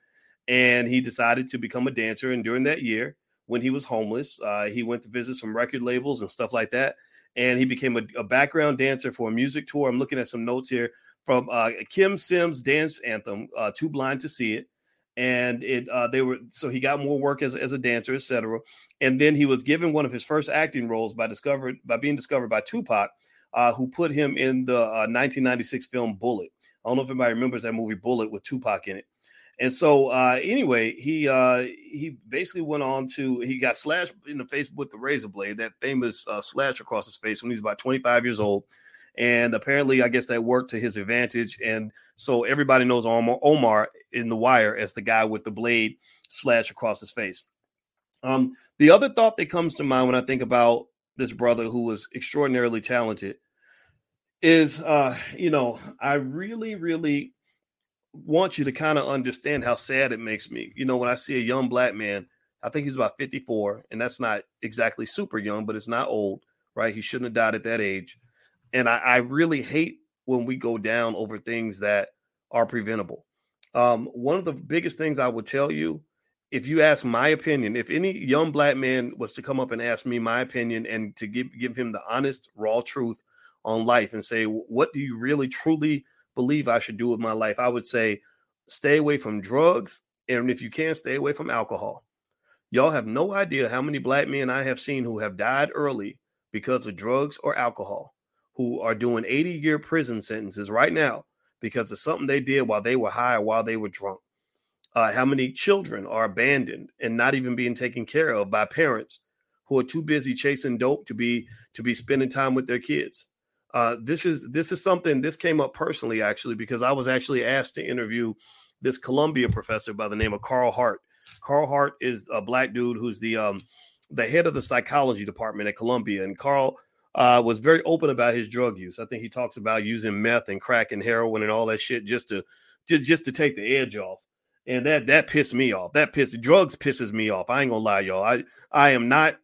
and 0.48 0.88
he 0.88 1.02
decided 1.02 1.48
to 1.50 1.58
become 1.58 1.88
a 1.88 1.92
dancer. 1.92 2.32
And 2.32 2.44
during 2.44 2.64
that 2.64 2.82
year, 2.82 3.16
when 3.48 3.62
he 3.62 3.70
was 3.70 3.84
homeless, 3.84 4.40
he 4.72 4.84
went 4.84 5.04
to 5.04 5.10
visit 5.10 5.36
some 5.36 5.56
record 5.56 5.82
labels 5.82 6.22
and 6.22 6.32
stuff 6.32 6.54
like 6.54 6.72
that 6.72 6.96
and 7.36 7.60
he 7.60 7.66
became 7.66 7.98
a, 7.98 8.02
a, 8.18 8.24
background 8.24 8.78
dancer 8.78 9.12
for 9.12 9.30
a 9.30 9.32
music 9.32 9.68
tour. 9.68 9.90
I'm 9.90 10.00
looking 10.00 10.20
at 10.20 10.28
some 10.28 10.46
notes 10.46 10.70
here 10.70 10.92
from 11.25 11.50
uh, 11.50 11.72
Kym 11.92 12.20
Sims' 12.20 12.62
dance 12.62 13.00
anthem, 13.00 13.48
uh, 13.56 13.72
"Too 13.75 13.90
Blind 13.90 14.22
to 14.22 14.30
See 14.30 14.54
It," 14.54 14.70
and 15.18 15.64
it 15.64 15.90
uh, 15.90 16.08
they 16.08 16.22
were 16.22 16.38
so 16.50 16.70
he 16.70 16.80
got 16.80 17.04
more 17.04 17.20
work 17.20 17.42
as, 17.42 17.56
as 17.56 17.72
a 17.72 17.78
dancer, 17.78 18.16
etc. 18.16 18.60
And 19.02 19.20
then 19.20 19.36
he 19.36 19.46
was 19.46 19.64
given 19.64 19.94
one 19.94 20.06
of 20.06 20.12
his 20.12 20.24
first 20.24 20.50
acting 20.50 20.88
roles 20.88 21.14
by 21.14 21.28
discovered 21.28 21.78
by 21.86 21.98
being 21.98 22.16
discovered 22.16 22.50
by 22.50 22.62
Tupac 22.62 23.12
uh, 23.54 23.74
who 23.74 23.88
put 23.88 24.12
him 24.12 24.38
in 24.38 24.66
the 24.66 24.78
uh, 24.78 25.08
1996 25.08 25.88
film 25.88 26.16
Bullet. 26.16 26.50
I 26.84 26.90
don't 26.90 26.98
know 26.98 27.04
if 27.04 27.10
anybody 27.10 27.34
remembers 27.34 27.64
that 27.64 27.74
movie 27.74 27.96
Bullet 27.96 28.32
with 28.32 28.44
Tupac 28.44 28.88
in 28.88 28.98
it. 28.98 29.06
And 29.60 29.72
so 29.72 30.10
uh, 30.10 30.40
anyway, 30.42 30.94
he 30.96 31.28
uh, 31.30 31.60
he 31.60 32.18
basically 32.28 32.62
went 32.62 32.84
on 32.84 33.08
to 33.16 33.40
he 33.40 33.58
got 33.58 33.78
slashed 33.78 34.14
in 34.28 34.38
the 34.38 34.46
face 34.46 34.70
with 34.72 34.92
the 34.92 34.98
razor 34.98 35.30
blade, 35.30 35.58
that 35.58 35.74
famous 35.82 36.28
uh, 36.28 36.42
slash 36.42 36.82
across 36.82 37.06
his 37.06 37.16
face 37.16 37.42
when 37.42 37.52
he's 37.52 37.62
about 37.62 37.78
25 37.78 38.26
years 38.26 38.40
old. 38.40 38.66
And 39.18 39.54
apparently, 39.54 40.02
I 40.02 40.10
guess 40.10 40.26
that 40.26 40.44
worked 40.44 40.72
to 40.72 40.80
his 40.80 40.98
advantage. 40.98 41.58
And 41.64 41.92
so 42.16 42.44
everybody 42.44 42.84
knows 42.84 43.06
Omar, 43.06 43.40
Omar 43.42 43.90
in 44.12 44.28
The 44.28 44.36
Wire 44.36 44.76
as 44.76 44.92
the 44.92 45.02
guy 45.02 45.24
with 45.24 45.46
the 45.46 45.52
blade 45.52 45.96
slash 46.28 46.70
across 46.70 47.00
his 47.00 47.12
face. 47.12 47.46
Um, 48.24 48.54
the 48.78 48.90
other 48.90 49.08
thought 49.08 49.38
that 49.38 49.50
comes 49.50 49.76
to 49.76 49.84
mind 49.84 50.08
when 50.08 50.16
I 50.16 50.26
think 50.26 50.42
about 50.42 50.88
this 51.16 51.32
brother 51.32 51.64
who 51.64 51.84
was 51.84 52.10
extraordinarily 52.14 52.82
talented 52.82 53.38
is, 54.42 54.82
uh, 54.82 55.18
you 55.38 55.50
know, 55.50 55.80
I 56.02 56.16
really, 56.16 56.76
really 56.76 57.34
want 58.26 58.58
you 58.58 58.66
to 58.66 58.72
kind 58.72 58.98
of 58.98 59.08
understand 59.08 59.64
how 59.64 59.76
sad 59.76 60.12
it 60.12 60.20
makes 60.20 60.50
me. 60.50 60.72
You 60.76 60.86
know, 60.86 60.98
when 60.98 61.10
I 61.10 61.16
see 61.16 61.36
a 61.36 61.44
young 61.44 61.70
black 61.70 61.94
man, 61.96 62.28
I 62.64 62.70
think 62.70 62.86
he's 62.86 62.96
about 62.96 63.18
54, 63.20 63.86
and 63.92 64.02
that's 64.02 64.20
not 64.20 64.44
exactly 64.62 65.06
super 65.06 65.38
young, 65.38 65.66
but 65.66 65.76
it's 65.76 65.88
not 65.88 66.08
old, 66.08 66.44
right? 66.74 66.94
He 66.94 67.02
shouldn't 67.02 67.28
have 67.28 67.34
died 67.34 67.56
at 67.56 67.64
that 67.64 67.82
age. 67.82 68.20
And 68.74 68.90
I, 68.90 68.98
I 68.98 69.16
really 69.18 69.62
hate 69.62 70.00
when 70.26 70.46
we 70.46 70.56
go 70.56 70.78
down 70.78 71.16
over 71.16 71.38
things 71.38 71.80
that 71.80 72.10
are 72.52 72.66
preventable. 72.66 73.26
Um, 73.74 74.08
one 74.08 74.38
of 74.38 74.46
the 74.46 74.54
biggest 74.54 74.98
things 74.98 75.20
I 75.20 75.28
would 75.28 75.46
tell 75.46 75.72
you, 75.72 76.02
if 76.52 76.68
you 76.68 76.82
ask 76.82 77.04
my 77.04 77.30
opinion, 77.30 77.76
if 77.76 77.90
any 77.90 78.18
young 78.18 78.52
black 78.52 78.78
man 78.78 79.14
was 79.18 79.34
to 79.34 79.42
come 79.42 79.60
up 79.60 79.72
and 79.72 79.82
ask 79.82 80.06
me 80.06 80.20
my 80.20 80.40
opinion 80.40 80.86
and 80.86 81.16
to 81.18 81.28
give 81.28 81.48
give 81.60 81.76
him 81.76 81.92
the 81.92 82.02
honest, 82.08 82.50
raw 82.56 82.82
truth 82.82 83.22
on 83.66 83.86
life 83.86 84.14
and 84.14 84.24
say, 84.24 84.46
what 84.46 84.94
do 84.94 85.00
you 85.00 85.18
really 85.18 85.48
truly 85.48 86.06
believe 86.36 86.68
I 86.68 86.80
should 86.80 86.98
do 86.98 87.08
with 87.10 87.20
my 87.20 87.32
life, 87.32 87.60
I 87.60 87.70
would 87.70 87.86
say 87.86 88.22
stay 88.68 88.98
away 88.98 89.18
from 89.18 89.42
drugs. 89.42 90.04
And 90.27 90.50
if 90.50 90.62
you 90.62 90.70
can, 90.70 90.96
stay 90.96 91.15
away 91.15 91.34
from 91.34 91.50
alcohol. 91.50 92.04
Y'all 92.72 92.92
have 92.92 93.08
no 93.08 93.34
idea 93.34 93.70
how 93.70 93.82
many 93.82 94.00
black 94.00 94.27
men 94.27 94.50
I 94.50 94.63
have 94.63 94.80
seen 94.80 95.04
who 95.04 95.20
have 95.20 95.38
died 95.38 95.70
early 95.74 96.18
because 96.51 96.88
of 96.88 96.96
drugs 96.96 97.38
or 97.44 97.58
alcohol, 97.58 98.15
who 98.56 98.82
are 98.82 98.96
doing 98.96 99.24
80 99.27 99.51
year 99.51 99.80
prison 99.80 100.22
sentences 100.22 100.70
right 100.70 100.92
now 100.92 101.25
because 101.62 101.92
of 101.92 102.00
something 102.00 102.27
they 102.27 102.39
did 102.39 102.63
while 102.63 102.82
they 102.82 102.96
were 102.96 103.10
high 103.10 103.36
or 103.36 103.42
while 103.42 103.63
they 103.63 103.77
were 103.77 103.89
drunk. 103.89 104.20
Uh, 104.94 105.12
how 105.12 105.25
many 105.25 105.51
children 105.51 106.06
are 106.08 106.24
abandoned 106.24 106.89
and 107.01 107.18
not 107.18 107.36
even 107.36 107.56
being 107.56 107.75
taken 107.75 108.06
care 108.06 108.30
of 108.30 108.50
by 108.50 108.65
parents 108.65 109.22
who 109.65 109.80
are 109.80 109.84
too 109.84 110.01
busy 110.01 110.34
chasing 110.34 110.77
dope 110.77 111.06
to 111.06 111.13
be 111.13 111.48
to 111.74 111.84
be 111.84 111.94
spending 111.94 112.30
time 112.30 112.56
with 112.56 112.68
their 112.68 112.80
kids 112.80 113.27
uh, 113.75 113.98
this 114.01 114.25
is 114.25 114.48
this 114.51 114.72
is 114.72 114.82
something 114.82 115.20
this 115.20 115.36
came 115.36 115.60
up 115.60 115.74
personally 115.74 116.22
actually 116.22 116.55
because 116.55 116.82
I 116.82 116.94
was 116.94 117.10
actually 117.10 117.44
asked 117.44 117.75
to 117.75 117.86
interview 117.86 118.34
this 118.82 118.98
Columbia 118.98 119.50
professor 119.50 119.94
by 119.94 120.08
the 120.08 120.15
name 120.15 120.34
of 120.34 120.41
Carl 120.41 120.72
Hart. 120.72 121.01
Carl 121.41 121.67
Hart 121.67 121.96
is 122.00 122.25
a 122.32 122.41
black 122.41 122.74
dude 122.74 122.96
who's 122.96 123.20
the 123.20 123.36
um, 123.36 123.62
the 124.10 124.25
head 124.25 124.48
of 124.48 124.53
the 124.53 124.62
psychology 124.62 125.25
department 125.25 125.67
at 125.67 125.75
Columbia, 125.75 126.24
and 126.24 126.38
Carl 126.38 126.77
uh, 127.15 127.41
was 127.44 127.60
very 127.60 127.84
open 127.84 128.10
about 128.10 128.34
his 128.34 128.48
drug 128.48 128.77
use. 128.77 128.98
I 128.98 129.05
think 129.08 129.22
he 129.22 129.29
talks 129.29 129.58
about 129.58 129.84
using 129.84 130.22
meth 130.22 130.48
and 130.48 130.62
crack 130.62 130.94
and 130.94 131.03
heroin 131.03 131.44
and 131.44 131.51
all 131.51 131.65
that 131.65 131.82
shit 131.82 132.05
just 132.05 132.29
to 132.29 132.46
just 132.88 133.03
just 133.03 133.25
to 133.25 133.34
take 133.34 133.58
the 133.58 133.75
edge 133.75 133.98
off. 133.98 134.20
And 134.65 134.86
that 134.86 135.08
that 135.08 135.27
pissed 135.27 135.53
me 135.53 135.74
off. 135.74 135.91
That 135.91 136.13
pissed 136.13 136.39
drugs 136.39 136.77
pisses 136.77 137.12
me 137.12 137.29
off. 137.29 137.50
I 137.50 137.62
ain't 137.62 137.72
gonna 137.72 137.84
lie, 137.84 138.00
y'all. 138.00 138.24
I 138.24 138.46
I 138.72 138.91
am 138.91 139.10
not 139.10 139.36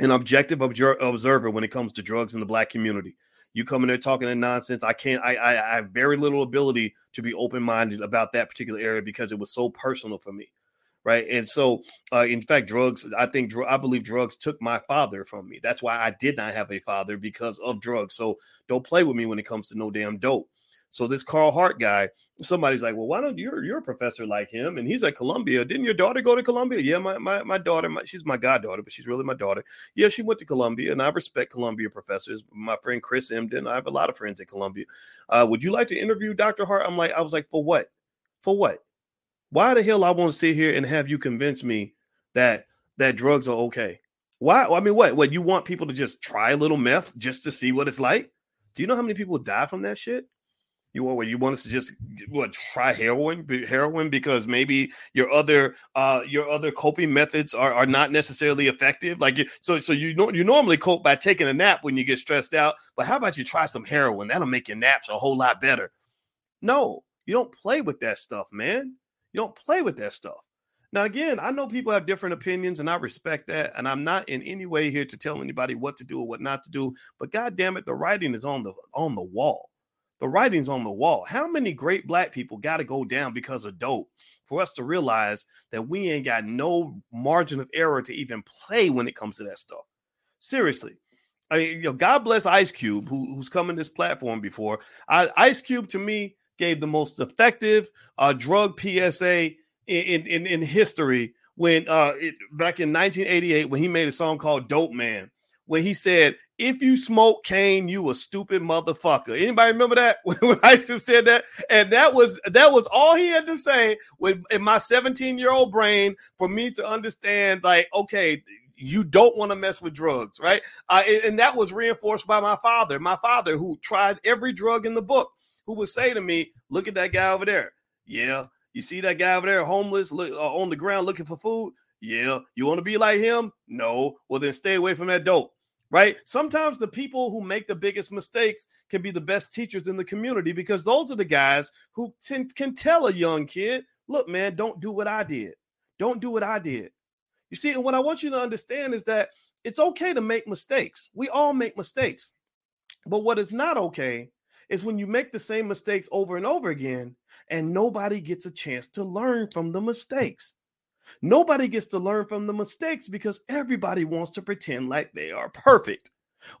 an 0.00 0.10
objective 0.10 0.62
observer 0.62 1.50
when 1.50 1.62
it 1.62 1.70
comes 1.70 1.92
to 1.92 2.02
drugs 2.02 2.34
in 2.34 2.40
the 2.40 2.46
black 2.46 2.70
community. 2.70 3.14
You 3.52 3.64
come 3.64 3.82
in 3.82 3.88
there 3.88 3.98
talking 3.98 4.28
in 4.28 4.40
nonsense. 4.40 4.84
I 4.84 4.92
can't. 4.92 5.22
I, 5.24 5.36
I, 5.36 5.72
I 5.72 5.74
have 5.76 5.90
very 5.90 6.16
little 6.16 6.42
ability 6.42 6.94
to 7.14 7.22
be 7.22 7.34
open 7.34 7.62
minded 7.62 8.00
about 8.00 8.32
that 8.32 8.48
particular 8.48 8.78
area 8.78 9.02
because 9.02 9.32
it 9.32 9.38
was 9.38 9.52
so 9.52 9.70
personal 9.70 10.18
for 10.18 10.32
me, 10.32 10.50
right? 11.04 11.26
And 11.30 11.48
so, 11.48 11.82
uh, 12.12 12.26
in 12.28 12.42
fact, 12.42 12.68
drugs. 12.68 13.06
I 13.16 13.26
think 13.26 13.52
I 13.66 13.76
believe 13.76 14.04
drugs 14.04 14.36
took 14.36 14.60
my 14.60 14.78
father 14.86 15.24
from 15.24 15.48
me. 15.48 15.60
That's 15.62 15.82
why 15.82 15.96
I 15.96 16.14
did 16.20 16.36
not 16.36 16.54
have 16.54 16.70
a 16.70 16.80
father 16.80 17.16
because 17.16 17.58
of 17.58 17.80
drugs. 17.80 18.16
So 18.16 18.38
don't 18.68 18.86
play 18.86 19.02
with 19.02 19.16
me 19.16 19.26
when 19.26 19.38
it 19.38 19.46
comes 19.46 19.68
to 19.68 19.78
no 19.78 19.90
damn 19.90 20.18
dope. 20.18 20.48
So 20.90 21.06
this 21.06 21.22
Carl 21.22 21.50
Hart 21.50 21.78
guy, 21.78 22.08
somebody's 22.42 22.82
like, 22.82 22.94
well, 22.94 23.06
why 23.06 23.20
don't 23.20 23.38
you? 23.38 23.50
You're 23.62 23.78
a 23.78 23.82
professor 23.82 24.26
like 24.26 24.50
him, 24.50 24.78
and 24.78 24.86
he's 24.86 25.02
at 25.02 25.16
Columbia. 25.16 25.64
Didn't 25.64 25.84
your 25.84 25.94
daughter 25.94 26.20
go 26.20 26.34
to 26.34 26.42
Columbia? 26.42 26.80
Yeah, 26.80 26.98
my 26.98 27.18
my 27.18 27.42
my 27.42 27.58
daughter. 27.58 27.88
My, 27.88 28.02
she's 28.04 28.24
my 28.24 28.36
goddaughter, 28.36 28.82
but 28.82 28.92
she's 28.92 29.06
really 29.06 29.24
my 29.24 29.34
daughter. 29.34 29.64
Yeah, 29.94 30.08
she 30.08 30.22
went 30.22 30.38
to 30.40 30.44
Columbia, 30.44 30.92
and 30.92 31.02
I 31.02 31.08
respect 31.10 31.52
Columbia 31.52 31.90
professors. 31.90 32.44
My 32.52 32.76
friend 32.82 33.02
Chris 33.02 33.30
Emdin. 33.32 33.68
I 33.68 33.74
have 33.74 33.86
a 33.86 33.90
lot 33.90 34.08
of 34.08 34.16
friends 34.16 34.40
at 34.40 34.48
Columbia. 34.48 34.84
Uh, 35.28 35.46
would 35.48 35.62
you 35.62 35.70
like 35.70 35.88
to 35.88 35.98
interview 35.98 36.34
Dr. 36.34 36.64
Hart? 36.64 36.84
I'm 36.86 36.96
like, 36.96 37.12
I 37.12 37.20
was 37.20 37.32
like, 37.32 37.48
for 37.50 37.62
what? 37.62 37.90
For 38.42 38.56
what? 38.56 38.84
Why 39.50 39.74
the 39.74 39.82
hell 39.82 40.04
I 40.04 40.10
want 40.10 40.30
to 40.30 40.36
sit 40.36 40.54
here 40.54 40.74
and 40.74 40.84
have 40.86 41.08
you 41.08 41.18
convince 41.18 41.64
me 41.64 41.94
that 42.34 42.66
that 42.98 43.16
drugs 43.16 43.48
are 43.48 43.56
okay? 43.56 44.00
Why? 44.38 44.64
I 44.64 44.80
mean, 44.80 44.94
what? 44.94 45.16
What 45.16 45.32
you 45.32 45.42
want 45.42 45.64
people 45.64 45.86
to 45.86 45.94
just 45.94 46.22
try 46.22 46.52
a 46.52 46.56
little 46.56 46.76
meth 46.76 47.16
just 47.16 47.42
to 47.44 47.52
see 47.52 47.72
what 47.72 47.88
it's 47.88 48.00
like? 48.00 48.30
Do 48.74 48.82
you 48.82 48.86
know 48.86 48.94
how 48.94 49.02
many 49.02 49.14
people 49.14 49.38
die 49.38 49.66
from 49.66 49.82
that 49.82 49.98
shit? 49.98 50.28
You 50.94 51.04
what? 51.04 51.26
You 51.26 51.38
want 51.38 51.52
us 51.52 51.62
to 51.64 51.68
just 51.68 51.92
what 52.28 52.52
try 52.72 52.92
heroin? 52.92 53.46
Heroin 53.68 54.08
because 54.08 54.48
maybe 54.48 54.90
your 55.12 55.30
other 55.30 55.74
uh 55.94 56.22
your 56.26 56.48
other 56.48 56.72
coping 56.72 57.12
methods 57.12 57.54
are, 57.54 57.72
are 57.72 57.86
not 57.86 58.10
necessarily 58.10 58.68
effective. 58.68 59.20
Like 59.20 59.38
you, 59.38 59.46
so 59.60 59.78
so 59.78 59.92
you 59.92 60.14
know 60.14 60.30
you 60.30 60.44
normally 60.44 60.78
cope 60.78 61.04
by 61.04 61.14
taking 61.14 61.46
a 61.46 61.52
nap 61.52 61.80
when 61.82 61.96
you 61.96 62.04
get 62.04 62.18
stressed 62.18 62.54
out. 62.54 62.74
But 62.96 63.06
how 63.06 63.16
about 63.16 63.36
you 63.36 63.44
try 63.44 63.66
some 63.66 63.84
heroin? 63.84 64.28
That'll 64.28 64.46
make 64.46 64.68
your 64.68 64.78
naps 64.78 65.08
a 65.08 65.18
whole 65.18 65.36
lot 65.36 65.60
better. 65.60 65.90
No, 66.62 67.04
you 67.26 67.34
don't 67.34 67.52
play 67.52 67.82
with 67.82 68.00
that 68.00 68.18
stuff, 68.18 68.48
man. 68.50 68.96
You 69.32 69.40
don't 69.40 69.54
play 69.54 69.82
with 69.82 69.98
that 69.98 70.14
stuff. 70.14 70.40
Now, 70.90 71.04
again, 71.04 71.38
I 71.38 71.50
know 71.50 71.66
people 71.66 71.92
have 71.92 72.06
different 72.06 72.32
opinions, 72.32 72.80
and 72.80 72.88
I 72.88 72.96
respect 72.96 73.46
that. 73.48 73.74
And 73.76 73.86
I'm 73.86 74.04
not 74.04 74.26
in 74.28 74.42
any 74.42 74.64
way 74.64 74.90
here 74.90 75.04
to 75.04 75.16
tell 75.18 75.42
anybody 75.42 75.74
what 75.74 75.96
to 75.98 76.04
do 76.04 76.20
or 76.20 76.26
what 76.26 76.40
not 76.40 76.62
to 76.64 76.70
do. 76.70 76.94
But 77.20 77.30
God 77.30 77.56
damn 77.56 77.76
it, 77.76 77.84
the 77.84 77.94
writing 77.94 78.34
is 78.34 78.46
on 78.46 78.62
the 78.62 78.72
on 78.94 79.14
the 79.14 79.22
wall. 79.22 79.68
The 80.20 80.28
writing's 80.28 80.68
on 80.68 80.84
the 80.84 80.90
wall. 80.90 81.24
How 81.28 81.46
many 81.48 81.72
great 81.72 82.06
black 82.06 82.32
people 82.32 82.56
got 82.56 82.78
to 82.78 82.84
go 82.84 83.04
down 83.04 83.32
because 83.32 83.64
of 83.64 83.78
dope 83.78 84.08
for 84.44 84.60
us 84.60 84.72
to 84.74 84.84
realize 84.84 85.46
that 85.70 85.88
we 85.88 86.10
ain't 86.10 86.24
got 86.24 86.44
no 86.44 87.00
margin 87.12 87.60
of 87.60 87.70
error 87.72 88.02
to 88.02 88.14
even 88.14 88.42
play 88.42 88.90
when 88.90 89.06
it 89.06 89.16
comes 89.16 89.36
to 89.36 89.44
that 89.44 89.58
stuff? 89.58 89.84
Seriously. 90.40 90.96
I 91.50 91.58
mean, 91.58 91.76
you 91.78 91.82
know, 91.84 91.92
God 91.92 92.24
bless 92.24 92.46
Ice 92.46 92.72
Cube, 92.72 93.08
who, 93.08 93.34
who's 93.34 93.48
come 93.48 93.70
in 93.70 93.76
this 93.76 93.88
platform 93.88 94.40
before. 94.40 94.80
I, 95.08 95.30
Ice 95.36 95.62
Cube 95.62 95.88
to 95.88 95.98
me 95.98 96.36
gave 96.58 96.80
the 96.80 96.86
most 96.86 97.20
effective 97.20 97.88
uh, 98.18 98.32
drug 98.32 98.78
PSA 98.78 99.50
in, 99.86 100.26
in, 100.26 100.46
in 100.46 100.62
history 100.62 101.34
when 101.54 101.88
uh, 101.88 102.12
it, 102.16 102.34
back 102.52 102.80
in 102.80 102.92
1988 102.92 103.70
when 103.70 103.80
he 103.80 103.88
made 103.88 104.08
a 104.08 104.12
song 104.12 104.38
called 104.38 104.68
Dope 104.68 104.92
Man 104.92 105.30
when 105.68 105.82
he 105.82 105.94
said, 105.94 106.36
"If 106.58 106.82
you 106.82 106.96
smoke 106.96 107.44
cane, 107.44 107.88
you 107.88 108.10
a 108.10 108.14
stupid 108.14 108.62
motherfucker." 108.62 109.40
Anybody 109.40 109.72
remember 109.72 109.94
that 109.94 110.18
when 110.24 110.58
Ice 110.62 110.84
Cube 110.84 111.00
said 111.00 111.26
that? 111.26 111.44
And 111.70 111.92
that 111.92 112.14
was 112.14 112.40
that 112.46 112.72
was 112.72 112.88
all 112.90 113.14
he 113.14 113.28
had 113.28 113.46
to 113.46 113.56
say 113.56 113.98
with 114.18 114.42
in 114.50 114.62
my 114.62 114.78
17 114.78 115.38
year 115.38 115.52
old 115.52 115.70
brain 115.70 116.16
for 116.38 116.48
me 116.48 116.70
to 116.72 116.86
understand. 116.86 117.62
Like, 117.62 117.88
okay, 117.94 118.42
you 118.76 119.04
don't 119.04 119.36
want 119.36 119.52
to 119.52 119.56
mess 119.56 119.82
with 119.82 119.92
drugs, 119.94 120.40
right? 120.40 120.62
Uh, 120.88 121.02
and, 121.24 121.38
that 121.38 121.56
was 121.56 121.72
reinforced 121.72 122.26
by 122.26 122.40
my 122.40 122.56
father. 122.62 122.98
My 122.98 123.16
father, 123.20 123.56
who 123.56 123.76
tried 123.82 124.20
every 124.24 124.52
drug 124.52 124.86
in 124.86 124.94
the 124.94 125.02
book, 125.02 125.30
who 125.66 125.74
would 125.74 125.88
say 125.88 126.14
to 126.14 126.20
me, 126.20 126.52
"Look 126.70 126.88
at 126.88 126.94
that 126.94 127.12
guy 127.12 127.32
over 127.32 127.44
there. 127.44 127.72
Yeah, 128.06 128.46
you 128.72 128.80
see 128.80 129.02
that 129.02 129.18
guy 129.18 129.34
over 129.36 129.46
there, 129.46 129.64
homeless, 129.64 130.12
look, 130.12 130.32
uh, 130.32 130.56
on 130.56 130.70
the 130.70 130.76
ground 130.76 131.04
looking 131.06 131.26
for 131.26 131.36
food." 131.36 131.74
Yeah, 132.00 132.38
you 132.54 132.66
want 132.66 132.78
to 132.78 132.82
be 132.82 132.96
like 132.96 133.18
him? 133.18 133.52
No. 133.66 134.18
Well, 134.28 134.40
then 134.40 134.52
stay 134.52 134.76
away 134.76 134.94
from 134.94 135.08
that 135.08 135.24
dope 135.24 135.52
right? 135.90 136.16
Sometimes 136.24 136.78
the 136.78 136.88
people 136.88 137.30
who 137.30 137.40
make 137.40 137.66
the 137.66 137.74
biggest 137.74 138.12
mistakes 138.12 138.66
can 138.90 139.02
be 139.02 139.10
the 139.10 139.20
best 139.20 139.52
teachers 139.52 139.88
in 139.88 139.96
the 139.96 140.04
community 140.04 140.52
because 140.52 140.84
those 140.84 141.10
are 141.10 141.16
the 141.16 141.24
guys 141.24 141.70
who 141.92 142.12
t- 142.22 142.44
can 142.54 142.74
tell 142.74 143.06
a 143.06 143.12
young 143.12 143.46
kid, 143.46 143.84
look, 144.06 144.28
man, 144.28 144.54
don't 144.54 144.80
do 144.80 144.92
what 144.92 145.08
I 145.08 145.22
did. 145.22 145.54
Don't 145.98 146.20
do 146.20 146.30
what 146.30 146.42
I 146.42 146.58
did. 146.58 146.90
You 147.50 147.56
see, 147.56 147.72
and 147.72 147.82
what 147.82 147.94
I 147.94 148.00
want 148.00 148.22
you 148.22 148.30
to 148.30 148.40
understand 148.40 148.94
is 148.94 149.04
that 149.04 149.30
it's 149.64 149.78
okay 149.78 150.12
to 150.12 150.20
make 150.20 150.46
mistakes. 150.46 151.10
We 151.14 151.28
all 151.28 151.52
make 151.54 151.76
mistakes. 151.76 152.34
But 153.06 153.24
what 153.24 153.38
is 153.38 153.52
not 153.52 153.76
okay 153.76 154.30
is 154.68 154.84
when 154.84 154.98
you 154.98 155.06
make 155.06 155.32
the 155.32 155.38
same 155.38 155.66
mistakes 155.66 156.08
over 156.12 156.36
and 156.36 156.46
over 156.46 156.70
again 156.70 157.16
and 157.48 157.72
nobody 157.72 158.20
gets 158.20 158.46
a 158.46 158.50
chance 158.50 158.86
to 158.88 159.04
learn 159.04 159.48
from 159.50 159.72
the 159.72 159.80
mistakes. 159.80 160.54
Nobody 161.22 161.68
gets 161.68 161.86
to 161.86 161.98
learn 161.98 162.26
from 162.26 162.46
the 162.46 162.52
mistakes 162.52 163.08
because 163.08 163.44
everybody 163.48 164.04
wants 164.04 164.30
to 164.32 164.42
pretend 164.42 164.88
like 164.88 165.12
they 165.12 165.30
are 165.30 165.48
perfect. 165.50 166.10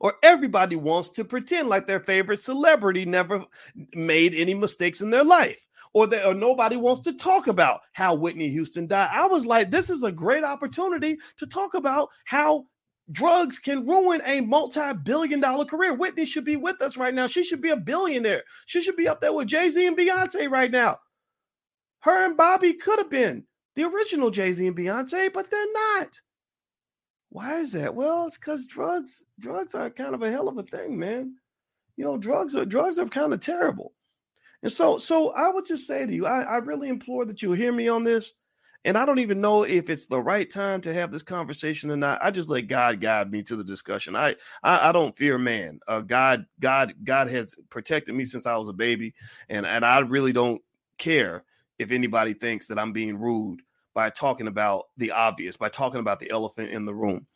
Or 0.00 0.14
everybody 0.22 0.76
wants 0.76 1.10
to 1.10 1.24
pretend 1.24 1.68
like 1.68 1.86
their 1.86 2.00
favorite 2.00 2.40
celebrity 2.40 3.04
never 3.04 3.44
made 3.94 4.34
any 4.34 4.54
mistakes 4.54 5.00
in 5.00 5.10
their 5.10 5.24
life. 5.24 5.64
Or, 5.94 6.06
that, 6.08 6.26
or 6.26 6.34
nobody 6.34 6.76
wants 6.76 7.00
to 7.02 7.12
talk 7.12 7.46
about 7.46 7.80
how 7.92 8.14
Whitney 8.14 8.48
Houston 8.50 8.86
died. 8.86 9.10
I 9.12 9.26
was 9.26 9.46
like, 9.46 9.70
this 9.70 9.88
is 9.88 10.02
a 10.02 10.12
great 10.12 10.44
opportunity 10.44 11.16
to 11.38 11.46
talk 11.46 11.74
about 11.74 12.08
how 12.24 12.66
drugs 13.10 13.58
can 13.58 13.86
ruin 13.86 14.20
a 14.26 14.42
multi-billion 14.42 15.40
dollar 15.40 15.64
career. 15.64 15.94
Whitney 15.94 16.26
should 16.26 16.44
be 16.44 16.56
with 16.56 16.82
us 16.82 16.96
right 16.98 17.14
now. 17.14 17.26
She 17.26 17.42
should 17.42 17.62
be 17.62 17.70
a 17.70 17.76
billionaire. 17.76 18.42
She 18.66 18.82
should 18.82 18.96
be 18.96 19.08
up 19.08 19.20
there 19.20 19.32
with 19.32 19.46
Jay-Z 19.46 19.86
and 19.86 19.96
Beyonce 19.96 20.50
right 20.50 20.70
now. 20.70 20.98
Her 22.00 22.26
and 22.26 22.36
Bobby 22.36 22.74
could 22.74 22.98
have 22.98 23.10
been 23.10 23.44
the 23.78 23.84
original 23.84 24.30
Jay-Z 24.30 24.66
and 24.66 24.76
Beyonce, 24.76 25.32
but 25.32 25.52
they're 25.52 25.72
not. 25.72 26.20
Why 27.28 27.58
is 27.58 27.70
that? 27.72 27.94
Well, 27.94 28.26
it's 28.26 28.36
because 28.36 28.66
drugs, 28.66 29.24
drugs 29.38 29.72
are 29.76 29.88
kind 29.88 30.16
of 30.16 30.22
a 30.22 30.30
hell 30.32 30.48
of 30.48 30.58
a 30.58 30.64
thing, 30.64 30.98
man. 30.98 31.36
You 31.96 32.04
know, 32.04 32.18
drugs 32.18 32.56
are 32.56 32.64
drugs 32.64 32.98
are 32.98 33.06
kind 33.06 33.32
of 33.32 33.38
terrible. 33.38 33.94
And 34.64 34.72
so, 34.72 34.98
so 34.98 35.30
I 35.30 35.48
would 35.50 35.64
just 35.64 35.86
say 35.86 36.04
to 36.04 36.12
you, 36.12 36.26
I, 36.26 36.40
I 36.40 36.56
really 36.56 36.88
implore 36.88 37.24
that 37.26 37.40
you 37.40 37.52
hear 37.52 37.70
me 37.70 37.86
on 37.86 38.02
this. 38.02 38.34
And 38.84 38.98
I 38.98 39.06
don't 39.06 39.20
even 39.20 39.40
know 39.40 39.62
if 39.62 39.90
it's 39.90 40.06
the 40.06 40.20
right 40.20 40.50
time 40.50 40.80
to 40.80 40.92
have 40.92 41.12
this 41.12 41.22
conversation 41.22 41.92
or 41.92 41.96
not. 41.96 42.18
I 42.20 42.32
just 42.32 42.48
let 42.48 42.62
God 42.62 43.00
guide 43.00 43.30
me 43.30 43.44
to 43.44 43.54
the 43.54 43.62
discussion. 43.64 44.16
I 44.16 44.34
I, 44.64 44.88
I 44.88 44.92
don't 44.92 45.16
fear 45.16 45.38
man. 45.38 45.78
Uh, 45.86 46.00
God 46.00 46.46
God 46.58 46.94
God 47.04 47.30
has 47.30 47.54
protected 47.70 48.16
me 48.16 48.24
since 48.24 48.44
I 48.44 48.56
was 48.56 48.68
a 48.68 48.72
baby, 48.72 49.14
and 49.48 49.64
and 49.64 49.84
I 49.84 50.00
really 50.00 50.32
don't 50.32 50.62
care 50.98 51.44
if 51.78 51.92
anybody 51.92 52.34
thinks 52.34 52.66
that 52.66 52.78
I'm 52.78 52.92
being 52.92 53.18
rude 53.18 53.62
by 53.98 54.10
talking 54.10 54.46
about 54.46 54.84
the 54.96 55.10
obvious, 55.10 55.56
by 55.56 55.68
talking 55.68 55.98
about 55.98 56.20
the 56.20 56.30
elephant 56.30 56.70
in 56.70 56.84
the 56.84 56.94
room. 56.94 57.26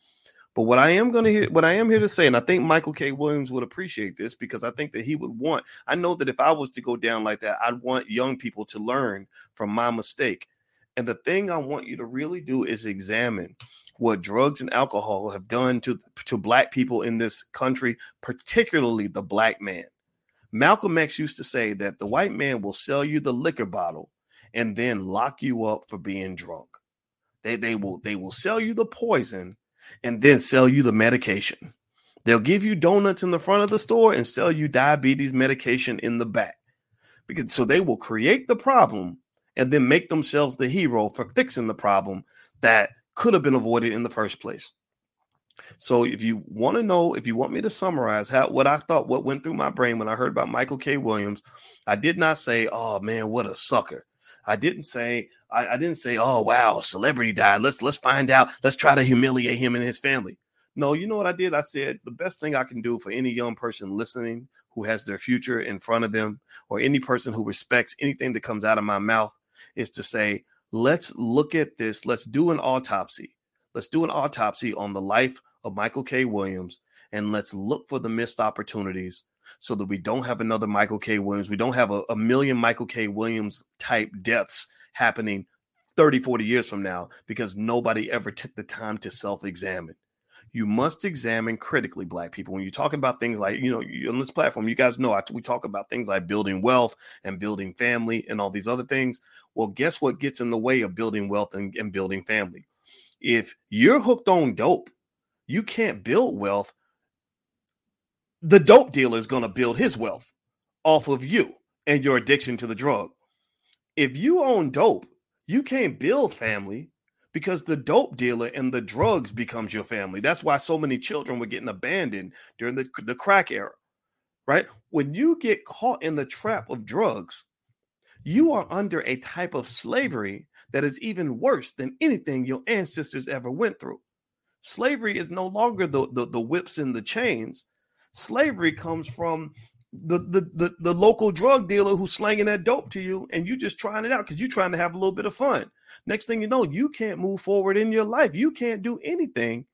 But 0.53 0.61
what 0.61 0.79
I 0.79 0.91
am 0.91 1.11
going 1.11 1.25
to 1.25 1.29
hear, 1.29 1.49
what 1.49 1.65
I 1.65 1.73
am 1.73 1.89
here 1.89 1.99
to 1.99 2.07
say, 2.07 2.25
and 2.25 2.37
I 2.37 2.39
think 2.39 2.63
Michael 2.63 2.93
K. 2.93 3.11
Williams 3.11 3.51
would 3.51 3.65
appreciate 3.65 4.15
this 4.15 4.33
because 4.33 4.63
I 4.63 4.71
think 4.71 4.93
that 4.93 5.03
he 5.03 5.17
would 5.17 5.37
want. 5.37 5.65
I 5.87 5.95
know 5.95 6.15
that 6.15 6.29
if 6.29 6.39
I 6.39 6.53
was 6.53 6.69
to 6.69 6.81
go 6.81 6.95
down 6.95 7.25
like 7.25 7.41
that, 7.41 7.57
I'd 7.61 7.81
want 7.81 8.09
young 8.09 8.37
people 8.37 8.63
to 8.67 8.79
learn 8.79 9.27
from 9.55 9.71
my 9.71 9.91
mistake. 9.91 10.47
And 10.95 11.05
the 11.05 11.15
thing 11.15 11.51
I 11.51 11.57
want 11.57 11.85
you 11.85 11.97
to 11.97 12.05
really 12.05 12.39
do 12.39 12.63
is 12.63 12.85
examine 12.85 13.57
what 13.97 14.21
drugs 14.21 14.61
and 14.61 14.73
alcohol 14.73 15.31
have 15.31 15.49
done 15.49 15.81
to 15.81 15.99
to 16.23 16.37
black 16.37 16.71
people 16.71 17.01
in 17.01 17.17
this 17.17 17.43
country, 17.43 17.97
particularly 18.21 19.07
the 19.07 19.21
black 19.21 19.59
man. 19.59 19.83
Malcolm 20.53 20.97
X 20.97 21.19
used 21.19 21.35
to 21.35 21.43
say 21.43 21.73
that 21.73 21.99
the 21.99 22.07
white 22.07 22.31
man 22.31 22.61
will 22.61 22.71
sell 22.71 23.03
you 23.03 23.19
the 23.19 23.33
liquor 23.33 23.65
bottle 23.65 24.11
and 24.53 24.75
then 24.75 25.05
lock 25.05 25.41
you 25.41 25.65
up 25.65 25.85
for 25.89 25.97
being 25.97 26.35
drunk. 26.35 26.69
They 27.43 27.55
they 27.55 27.75
will 27.75 27.99
they 27.99 28.15
will 28.15 28.31
sell 28.31 28.59
you 28.59 28.73
the 28.73 28.85
poison 28.85 29.57
and 30.03 30.21
then 30.21 30.39
sell 30.39 30.67
you 30.67 30.83
the 30.83 30.93
medication. 30.93 31.73
They'll 32.23 32.39
give 32.39 32.63
you 32.63 32.75
donuts 32.75 33.23
in 33.23 33.31
the 33.31 33.39
front 33.39 33.63
of 33.63 33.69
the 33.69 33.79
store 33.79 34.13
and 34.13 34.25
sell 34.25 34.51
you 34.51 34.67
diabetes 34.67 35.33
medication 35.33 35.99
in 35.99 36.17
the 36.17 36.25
back. 36.25 36.57
Because 37.27 37.53
so 37.53 37.65
they 37.65 37.81
will 37.81 37.97
create 37.97 38.47
the 38.47 38.55
problem 38.55 39.17
and 39.55 39.71
then 39.71 39.87
make 39.87 40.09
themselves 40.09 40.55
the 40.55 40.69
hero 40.69 41.09
for 41.09 41.27
fixing 41.29 41.67
the 41.67 41.73
problem 41.73 42.23
that 42.61 42.91
could 43.15 43.33
have 43.33 43.43
been 43.43 43.53
avoided 43.53 43.91
in 43.91 44.03
the 44.03 44.09
first 44.09 44.41
place. 44.41 44.73
So 45.77 46.03
if 46.05 46.23
you 46.23 46.43
want 46.47 46.77
to 46.77 46.83
know, 46.83 47.13
if 47.13 47.27
you 47.27 47.35
want 47.35 47.51
me 47.51 47.61
to 47.61 47.69
summarize 47.69 48.29
how 48.29 48.49
what 48.49 48.67
I 48.67 48.77
thought, 48.77 49.07
what 49.07 49.23
went 49.23 49.43
through 49.43 49.53
my 49.53 49.69
brain 49.69 49.99
when 49.99 50.07
I 50.07 50.15
heard 50.15 50.31
about 50.31 50.49
Michael 50.49 50.77
K. 50.77 50.97
Williams, 50.97 51.43
I 51.85 51.95
did 51.95 52.17
not 52.17 52.37
say, 52.37 52.67
"Oh 52.71 52.99
man, 52.99 53.27
what 53.29 53.45
a 53.45 53.55
sucker." 53.55 54.05
I 54.45 54.55
didn't 54.55 54.83
say, 54.83 55.29
I, 55.51 55.67
I 55.67 55.77
didn't 55.77 55.97
say, 55.97 56.17
"Oh 56.17 56.41
wow, 56.41 56.79
celebrity 56.81 57.33
died. 57.33 57.61
Let's 57.61 57.81
let's 57.81 57.97
find 57.97 58.29
out. 58.29 58.49
Let's 58.63 58.75
try 58.75 58.95
to 58.95 59.03
humiliate 59.03 59.57
him 59.57 59.75
and 59.75 59.83
his 59.83 59.99
family." 59.99 60.37
No, 60.75 60.93
you 60.93 61.05
know 61.05 61.17
what 61.17 61.27
I 61.27 61.33
did? 61.33 61.53
I 61.53 61.61
said 61.61 61.99
the 62.03 62.11
best 62.11 62.39
thing 62.39 62.55
I 62.55 62.63
can 62.63 62.81
do 62.81 62.97
for 62.97 63.11
any 63.11 63.29
young 63.29 63.55
person 63.55 63.91
listening 63.91 64.47
who 64.71 64.83
has 64.83 65.03
their 65.03 65.19
future 65.19 65.61
in 65.61 65.79
front 65.79 66.03
of 66.03 66.11
them, 66.11 66.39
or 66.69 66.79
any 66.79 66.99
person 66.99 67.31
who 67.31 67.45
respects 67.45 67.95
anything 67.99 68.33
that 68.33 68.41
comes 68.41 68.65
out 68.65 68.79
of 68.79 68.83
my 68.83 68.97
mouth, 68.97 69.33
is 69.75 69.91
to 69.91 70.03
say, 70.03 70.43
let's 70.71 71.15
look 71.15 71.53
at 71.53 71.77
this. 71.77 72.07
Let's 72.07 72.25
do 72.25 72.49
an 72.49 72.59
autopsy. 72.59 73.35
Let's 73.75 73.87
do 73.87 74.03
an 74.03 74.09
autopsy 74.09 74.73
on 74.73 74.93
the 74.93 75.01
life 75.01 75.39
of 75.63 75.75
Michael 75.75 76.03
K. 76.03 76.25
Williams 76.25 76.79
and 77.13 77.31
let's 77.31 77.53
look 77.53 77.87
for 77.87 77.99
the 77.99 78.09
missed 78.09 78.39
opportunities 78.39 79.23
so 79.59 79.75
that 79.75 79.85
we 79.85 79.97
don't 79.97 80.25
have 80.25 80.41
another 80.41 80.67
Michael 80.67 80.99
K. 80.99 81.19
Williams. 81.19 81.49
We 81.49 81.57
don't 81.57 81.75
have 81.75 81.91
a, 81.91 82.03
a 82.09 82.15
million 82.15 82.57
Michael 82.57 82.85
K. 82.85 83.07
Williams 83.07 83.63
type 83.79 84.11
deaths 84.21 84.67
happening 84.93 85.45
30, 85.95 86.19
40 86.19 86.45
years 86.45 86.67
from 86.67 86.83
now 86.83 87.09
because 87.27 87.55
nobody 87.55 88.11
ever 88.11 88.31
took 88.31 88.55
the 88.55 88.63
time 88.63 88.97
to 88.99 89.11
self 89.11 89.43
examine 89.43 89.95
you 90.53 90.67
must 90.67 91.03
examine 91.03 91.57
critically 91.57 92.05
black 92.05 92.31
people 92.31 92.53
when 92.53 92.63
you're 92.63 92.71
talking 92.71 92.99
about 92.99 93.19
things 93.19 93.39
like 93.39 93.59
you 93.59 93.71
know 93.71 94.09
on 94.09 94.19
this 94.19 94.31
platform 94.31 94.69
you 94.69 94.75
guys 94.75 94.99
know 94.99 95.11
I, 95.11 95.23
we 95.31 95.41
talk 95.41 95.65
about 95.65 95.89
things 95.89 96.07
like 96.07 96.27
building 96.27 96.61
wealth 96.61 96.95
and 97.23 97.39
building 97.39 97.73
family 97.73 98.25
and 98.29 98.39
all 98.39 98.49
these 98.49 98.67
other 98.67 98.83
things 98.83 99.19
well 99.55 99.67
guess 99.67 99.99
what 99.99 100.19
gets 100.19 100.39
in 100.39 100.51
the 100.51 100.57
way 100.57 100.81
of 100.81 100.95
building 100.95 101.27
wealth 101.27 101.55
and, 101.55 101.75
and 101.75 101.91
building 101.91 102.23
family 102.23 102.67
if 103.19 103.55
you're 103.69 103.99
hooked 103.99 104.29
on 104.29 104.55
dope 104.55 104.89
you 105.47 105.63
can't 105.63 106.03
build 106.03 106.39
wealth 106.39 106.73
the 108.43 108.59
dope 108.59 108.91
dealer 108.91 109.17
is 109.17 109.27
going 109.27 109.41
to 109.41 109.49
build 109.49 109.77
his 109.77 109.97
wealth 109.97 110.31
off 110.83 111.07
of 111.07 111.25
you 111.25 111.53
and 111.87 112.03
your 112.03 112.17
addiction 112.17 112.55
to 112.57 112.67
the 112.67 112.75
drug 112.75 113.09
if 113.95 114.15
you 114.15 114.43
own 114.43 114.69
dope 114.69 115.05
you 115.47 115.63
can't 115.63 115.99
build 115.99 116.33
family 116.33 116.89
because 117.33 117.63
the 117.63 117.75
dope 117.75 118.15
dealer 118.15 118.51
and 118.53 118.73
the 118.73 118.81
drugs 118.81 119.31
becomes 119.31 119.73
your 119.73 119.83
family. 119.83 120.19
That's 120.19 120.43
why 120.43 120.57
so 120.57 120.77
many 120.77 120.97
children 120.97 121.39
were 121.39 121.47
getting 121.47 121.67
abandoned 121.67 122.33
during 122.57 122.75
the, 122.75 122.87
the 123.03 123.15
crack 123.15 123.51
era, 123.51 123.71
right? 124.47 124.67
When 124.91 125.13
you 125.13 125.37
get 125.39 125.65
caught 125.65 126.03
in 126.03 126.15
the 126.15 126.25
trap 126.25 126.69
of 126.69 126.85
drugs, 126.85 127.45
you 128.23 128.53
are 128.53 128.67
under 128.69 129.01
a 129.01 129.17
type 129.17 129.53
of 129.53 129.67
slavery 129.67 130.47
that 130.71 130.83
is 130.83 130.99
even 131.01 131.39
worse 131.39 131.71
than 131.71 131.97
anything 131.99 132.45
your 132.45 132.61
ancestors 132.67 133.27
ever 133.27 133.51
went 133.51 133.79
through. 133.79 133.99
Slavery 134.61 135.17
is 135.17 135.29
no 135.29 135.47
longer 135.47 135.87
the, 135.87 136.07
the, 136.13 136.27
the 136.27 136.39
whips 136.39 136.77
and 136.77 136.95
the 136.95 137.01
chains. 137.01 137.65
Slavery 138.13 138.71
comes 138.71 139.09
from 139.09 139.53
the, 140.05 140.19
the 140.19 140.41
the 140.53 140.75
the 140.79 140.93
local 140.93 141.31
drug 141.31 141.67
dealer 141.67 141.95
who's 141.95 142.13
slanging 142.13 142.45
that 142.45 142.63
dope 142.63 142.89
to 142.91 143.01
you 143.01 143.27
and 143.31 143.47
you 143.47 143.55
just 143.55 143.77
trying 143.77 144.05
it 144.05 144.11
out 144.11 144.25
because 144.25 144.39
you're 144.39 144.49
trying 144.49 144.71
to 144.71 144.77
have 144.77 144.95
a 144.95 144.97
little 144.97 145.11
bit 145.11 145.25
of 145.25 145.35
fun. 145.35 145.69
Next 146.07 146.25
thing 146.25 146.41
you 146.41 146.47
know 146.47 146.63
you 146.63 146.89
can't 146.89 147.19
move 147.19 147.41
forward 147.41 147.77
in 147.77 147.91
your 147.91 148.03
life. 148.03 148.35
You 148.35 148.51
can't 148.51 148.81
do 148.81 148.99
anything 149.03 149.65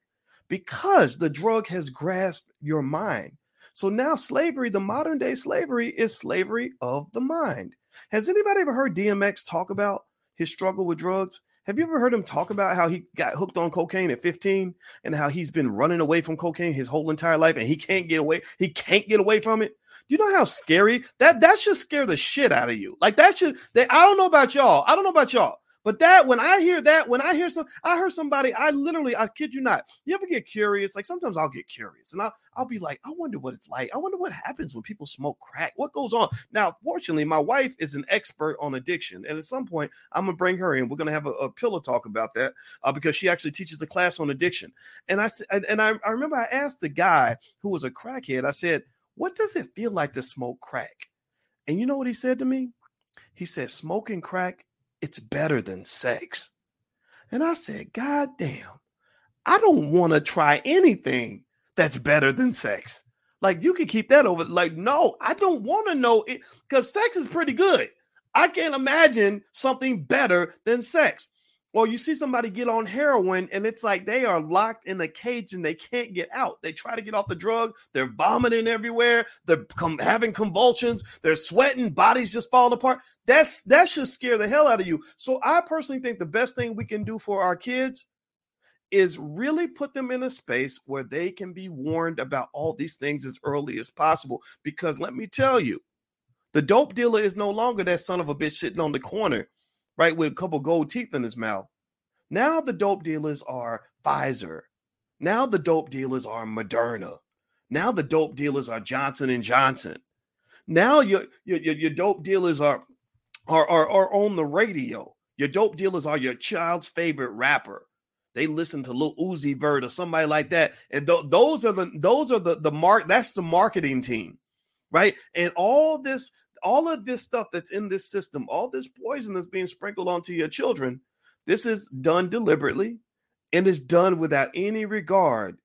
because 0.50 1.18
the 1.18 1.30
drug 1.30 1.68
has 1.68 1.90
grasped 1.90 2.52
your 2.60 2.82
mind. 2.82 3.38
So 3.74 3.88
now 3.88 4.16
slavery 4.16 4.70
the 4.70 4.80
modern 4.82 5.20
day 5.20 5.36
slavery 5.36 5.90
is 5.90 6.18
slavery 6.18 6.74
of 6.82 7.10
the 7.14 7.22
mind. 7.22 7.76
Has 8.12 8.28
anybody 8.28 8.60
ever 8.62 8.74
heard 8.74 8.96
dmx 8.96 9.50
talk 9.50 9.70
about 9.70 10.04
his 10.36 10.52
struggle 10.52 10.86
with 10.86 10.98
drugs 10.98 11.42
have 11.70 11.78
you 11.78 11.84
ever 11.84 12.00
heard 12.00 12.16
him 12.16 12.24
talk 12.24 12.50
about 12.50 12.76
how 12.76 12.90
he 12.90 13.04
got 13.16 13.36
hooked 13.36 13.56
on 13.56 13.70
cocaine 13.70 14.10
at 14.10 14.24
15 14.24 14.74
and 15.04 15.16
how 15.16 15.30
he's 15.30 15.52
been 15.52 15.70
running 15.70 16.00
away 16.00 16.20
from 16.20 16.36
cocaine 16.36 16.74
his 16.74 16.88
whole 16.88 17.12
entire 17.12 17.38
life 17.38 17.58
and 17.58 17.68
he 17.68 17.76
can't 17.76 18.10
get 18.10 18.20
away? 18.20 18.42
He 18.58 18.70
can't 18.70 19.08
get 19.08 19.20
away 19.20 19.40
from 19.40 19.62
it. 19.62 19.78
Do 20.08 20.16
you 20.16 20.18
know 20.18 20.36
how 20.36 20.46
scary 20.46 21.04
that 21.20 21.42
that 21.42 21.60
should 21.60 21.78
scare 21.78 22.08
the 22.08 22.18
shit 22.18 22.52
out 22.52 22.72
of 22.72 22.78
you? 22.78 22.98
Like 23.00 23.18
that 23.18 23.38
should 23.38 23.56
that 23.76 23.86
I 23.92 24.04
don't 24.04 24.18
know 24.18 24.26
about 24.26 24.56
y'all. 24.56 24.84
I 24.88 24.96
don't 24.96 25.04
know 25.04 25.12
about 25.12 25.32
y'all. 25.32 25.60
But 25.84 26.00
that 26.00 26.28
when 26.28 26.40
I 26.40 26.60
hear 26.60 26.82
that, 26.82 27.08
when 27.08 27.22
I 27.22 27.34
hear 27.34 27.50
some, 27.50 27.66
I 27.84 27.98
heard 27.98 28.12
somebody, 28.12 28.54
I 28.54 28.70
literally, 28.72 29.16
I 29.16 29.28
kid 29.28 29.54
you 29.54 29.62
not. 29.62 29.86
You 30.06 30.14
ever 30.14 30.26
get 30.26 30.46
curious? 30.46 30.96
Like 30.96 31.06
sometimes 31.06 31.38
I'll 31.38 31.50
get 31.50 31.68
curious 31.68 32.12
and 32.14 32.22
I'll, 32.22 32.34
I'll 32.56 32.66
be 32.66 32.80
like, 32.80 33.00
I 33.06 33.12
wonder 33.16 33.40
what 33.40 33.54
it's 33.54 33.70
like. 33.70 33.90
I 33.94 33.98
wonder 33.98 34.18
what 34.18 34.34
happens 34.34 34.76
when 34.76 34.84
people 34.84 35.06
smoke 35.06 35.40
crack. 35.40 35.74
What 35.78 35.94
goes 35.94 36.14
on? 36.14 36.28
Now, 36.52 36.76
fortunately, 36.84 37.24
my 37.24 37.40
wife 37.40 37.76
is 37.80 37.96
an 37.96 38.06
expert 38.10 38.58
on 38.60 38.76
addiction. 38.76 39.26
And 39.28 39.38
at 39.38 39.44
some 39.46 39.66
point, 39.66 39.92
I'm 40.12 40.26
gonna 40.26 40.36
bring 40.36 40.58
her 40.58 40.76
in. 40.76 40.90
We're 40.90 40.98
gonna 40.98 41.12
have 41.12 41.28
a, 41.28 41.32
a 41.32 41.52
pillow 41.52 41.80
talk 41.80 42.06
about 42.06 42.34
that 42.34 42.54
uh, 42.84 42.92
because 42.92 43.16
she 43.16 43.30
actually 43.30 43.52
teaches 43.52 43.82
a 43.82 43.88
class 43.88 44.20
on 44.20 44.30
addiction. 44.30 44.74
And 45.08 45.22
I 45.22 45.28
said, 45.28 45.48
and 45.68 45.82
I, 45.82 45.94
I 46.06 46.10
remember 46.12 46.36
I 46.36 46.48
asked 46.52 46.82
the 46.82 46.90
guy 46.90 47.38
who 47.62 47.70
was 47.70 47.84
a 47.86 47.92
crackhead, 47.92 48.46
I 48.46 48.52
said, 48.52 48.84
What 49.16 49.36
does 49.36 49.56
it 49.56 49.74
feel 49.76 49.92
like 49.92 50.14
to 50.14 50.22
smoke 50.22 50.60
crack? 50.60 51.10
And 51.68 51.80
you 51.80 51.86
know 51.86 51.98
what 51.98 52.08
he 52.08 52.14
said 52.14 52.40
to 52.40 52.46
me? 52.46 52.72
He 53.34 53.46
said, 53.46 53.70
Smoking 53.70 54.22
crack 54.22 54.66
it's 55.02 55.20
better 55.20 55.62
than 55.62 55.86
sex. 55.86 56.52
And 57.32 57.44
I 57.44 57.54
said, 57.54 57.94
God 57.94 58.30
damn, 58.38 58.80
I 59.46 59.60
don't 59.60 59.92
want 59.92 60.14
to 60.14 60.22
try 60.22 60.62
anything 60.66 61.44
that's 61.76 61.98
better 61.98 62.32
than 62.32 62.52
sex. 62.52 63.04
Like 63.42 63.64
you 63.64 63.74
can 63.74 63.88
keep 63.88 64.10
that 64.10 64.26
over. 64.26 64.44
Like, 64.44 64.76
no, 64.76 65.16
I 65.22 65.34
don't 65.34 65.64
want 65.64 65.88
to 65.90 65.96
know 65.96 66.24
it 66.28 66.42
because 66.68 66.92
sex 66.92 67.16
is 67.16 67.28
pretty 67.28 67.54
good. 67.54 67.90
I 68.36 68.48
can't 68.48 68.76
imagine 68.76 69.44
something 69.54 70.04
better 70.04 70.54
than 70.66 70.82
sex. 70.82 71.30
Or 71.72 71.86
you 71.86 72.00
see 72.00 72.16
somebody 72.16 72.50
get 72.50 72.68
on 72.68 72.88
heroin 72.88 73.48
and 73.52 73.66
it's 73.66 73.84
like 73.84 74.06
they 74.06 74.26
are 74.26 74.42
locked 74.42 74.86
in 74.86 75.00
a 75.02 75.08
cage 75.08 75.54
and 75.54 75.64
they 75.64 75.76
can't 75.76 76.14
get 76.14 76.28
out. 76.34 76.60
They 76.64 76.72
try 76.72 76.96
to 76.96 77.02
get 77.02 77.14
off 77.14 77.28
the 77.28 77.36
drug, 77.36 77.76
they're 77.94 78.12
vomiting 78.12 78.68
everywhere, 78.68 79.26
they're 79.46 79.66
com- 79.66 80.00
having 80.00 80.34
convulsions, 80.34 81.20
they're 81.22 81.36
sweating, 81.36 81.92
bodies 81.92 82.34
just 82.34 82.50
falling 82.50 82.74
apart. 82.74 83.00
That's 83.28 83.62
that 83.64 83.88
should 83.88 84.08
scare 84.08 84.38
the 84.38 84.48
hell 84.48 84.68
out 84.68 84.82
of 84.82 84.88
you. 84.88 85.00
So 85.18 85.40
I 85.44 85.62
personally 85.62 86.02
think 86.02 86.18
the 86.18 86.26
best 86.26 86.56
thing 86.56 86.76
we 86.76 86.86
can 86.86 87.04
do 87.04 87.20
for 87.20 87.44
our 87.44 87.56
kids 87.56 88.08
is 88.90 89.20
really 89.20 89.68
put 89.68 89.94
them 89.94 90.10
in 90.10 90.24
a 90.24 90.30
space 90.30 90.80
where 90.86 91.04
they 91.04 91.30
can 91.30 91.54
be 91.54 91.70
warned 91.70 92.20
about 92.20 92.50
all 92.54 92.74
these 92.74 92.96
things 92.96 93.26
as 93.26 93.38
early 93.44 93.80
as 93.80 93.92
possible. 93.92 94.42
Because 94.64 95.00
let 95.00 95.14
me 95.14 95.28
tell 95.28 95.60
you, 95.60 95.80
the 96.54 96.62
dope 96.64 96.96
dealer 96.96 97.22
is 97.22 97.36
no 97.36 97.52
longer 97.52 97.84
that 97.84 98.00
son 98.00 98.20
of 98.20 98.30
a 98.30 98.36
bitch 98.36 98.54
sitting 98.54 98.80
on 98.80 98.92
the 98.92 99.00
corner 99.00 99.48
right, 100.00 100.16
with 100.16 100.32
a 100.32 100.36
couple 100.36 100.62
gold 100.62 100.90
teeth 100.90 101.14
in 101.14 101.22
his 101.22 101.38
mouth. 101.38 101.68
Now 102.32 102.62
the 102.62 102.74
dope 102.74 103.04
dealers 103.04 103.44
are 103.44 103.84
Pfizer, 104.04 104.62
Now 105.20 105.46
the 105.46 105.60
dope 105.60 105.90
dealers 105.90 106.26
are 106.26 106.46
Moderna. 106.46 107.18
Now 107.70 107.92
the 107.92 108.04
dope 108.04 108.36
dealers 108.36 108.70
are 108.70 108.80
Johnson 108.80 109.30
and 109.30 109.44
Johnson. 109.44 109.98
Now 110.68 111.02
your 111.02 111.24
your, 111.44 111.60
your 111.60 111.92
dope 111.92 112.24
dealers 112.24 112.62
are, 112.62 112.84
are 113.48 113.70
are 113.70 113.90
are 113.90 114.14
on 114.14 114.38
the 114.38 114.46
radio. 114.46 115.14
Your 115.38 115.50
dope 115.50 115.76
dealers 115.76 116.06
are 116.06 116.18
your 116.18 116.36
child's 116.36 116.88
favorite 116.88 117.32
rapper. 117.32 117.86
They 118.36 118.48
listen 118.48 118.84
to 118.84 118.94
Lil 118.94 119.16
Uzi 119.16 119.60
Vert 119.60 119.84
or 119.84 119.90
somebody 119.90 120.28
like 120.28 120.52
that, 120.52 120.74
and 120.92 121.06
th- 121.08 121.26
those 121.30 121.66
are 121.66 121.74
the 121.74 121.92
those 121.96 122.32
are 122.32 122.40
the 122.40 122.56
the 122.56 122.72
mark. 122.72 123.08
That's 123.08 123.34
the 123.34 123.42
marketing 123.42 124.02
team, 124.02 124.38
right? 124.92 125.18
And 125.36 125.52
all 125.56 126.02
this 126.02 126.32
all 126.64 126.88
of 126.88 127.06
this 127.06 127.22
stuff 127.22 127.48
that's 127.52 127.72
in 127.72 127.90
this 127.90 128.10
system, 128.10 128.46
all 128.50 128.70
this 128.70 128.88
poison 128.88 129.34
that's 129.34 129.48
being 129.48 129.68
sprinkled 129.68 130.08
onto 130.08 130.34
your 130.34 130.48
children, 130.48 131.02
this 131.46 131.66
is 131.66 131.90
done 131.90 132.30
deliberately 132.30 132.98
and 133.54 133.68
is 133.68 133.82
done 133.82 134.20
without 134.20 134.50
any 134.54 134.86
regard 134.86 135.58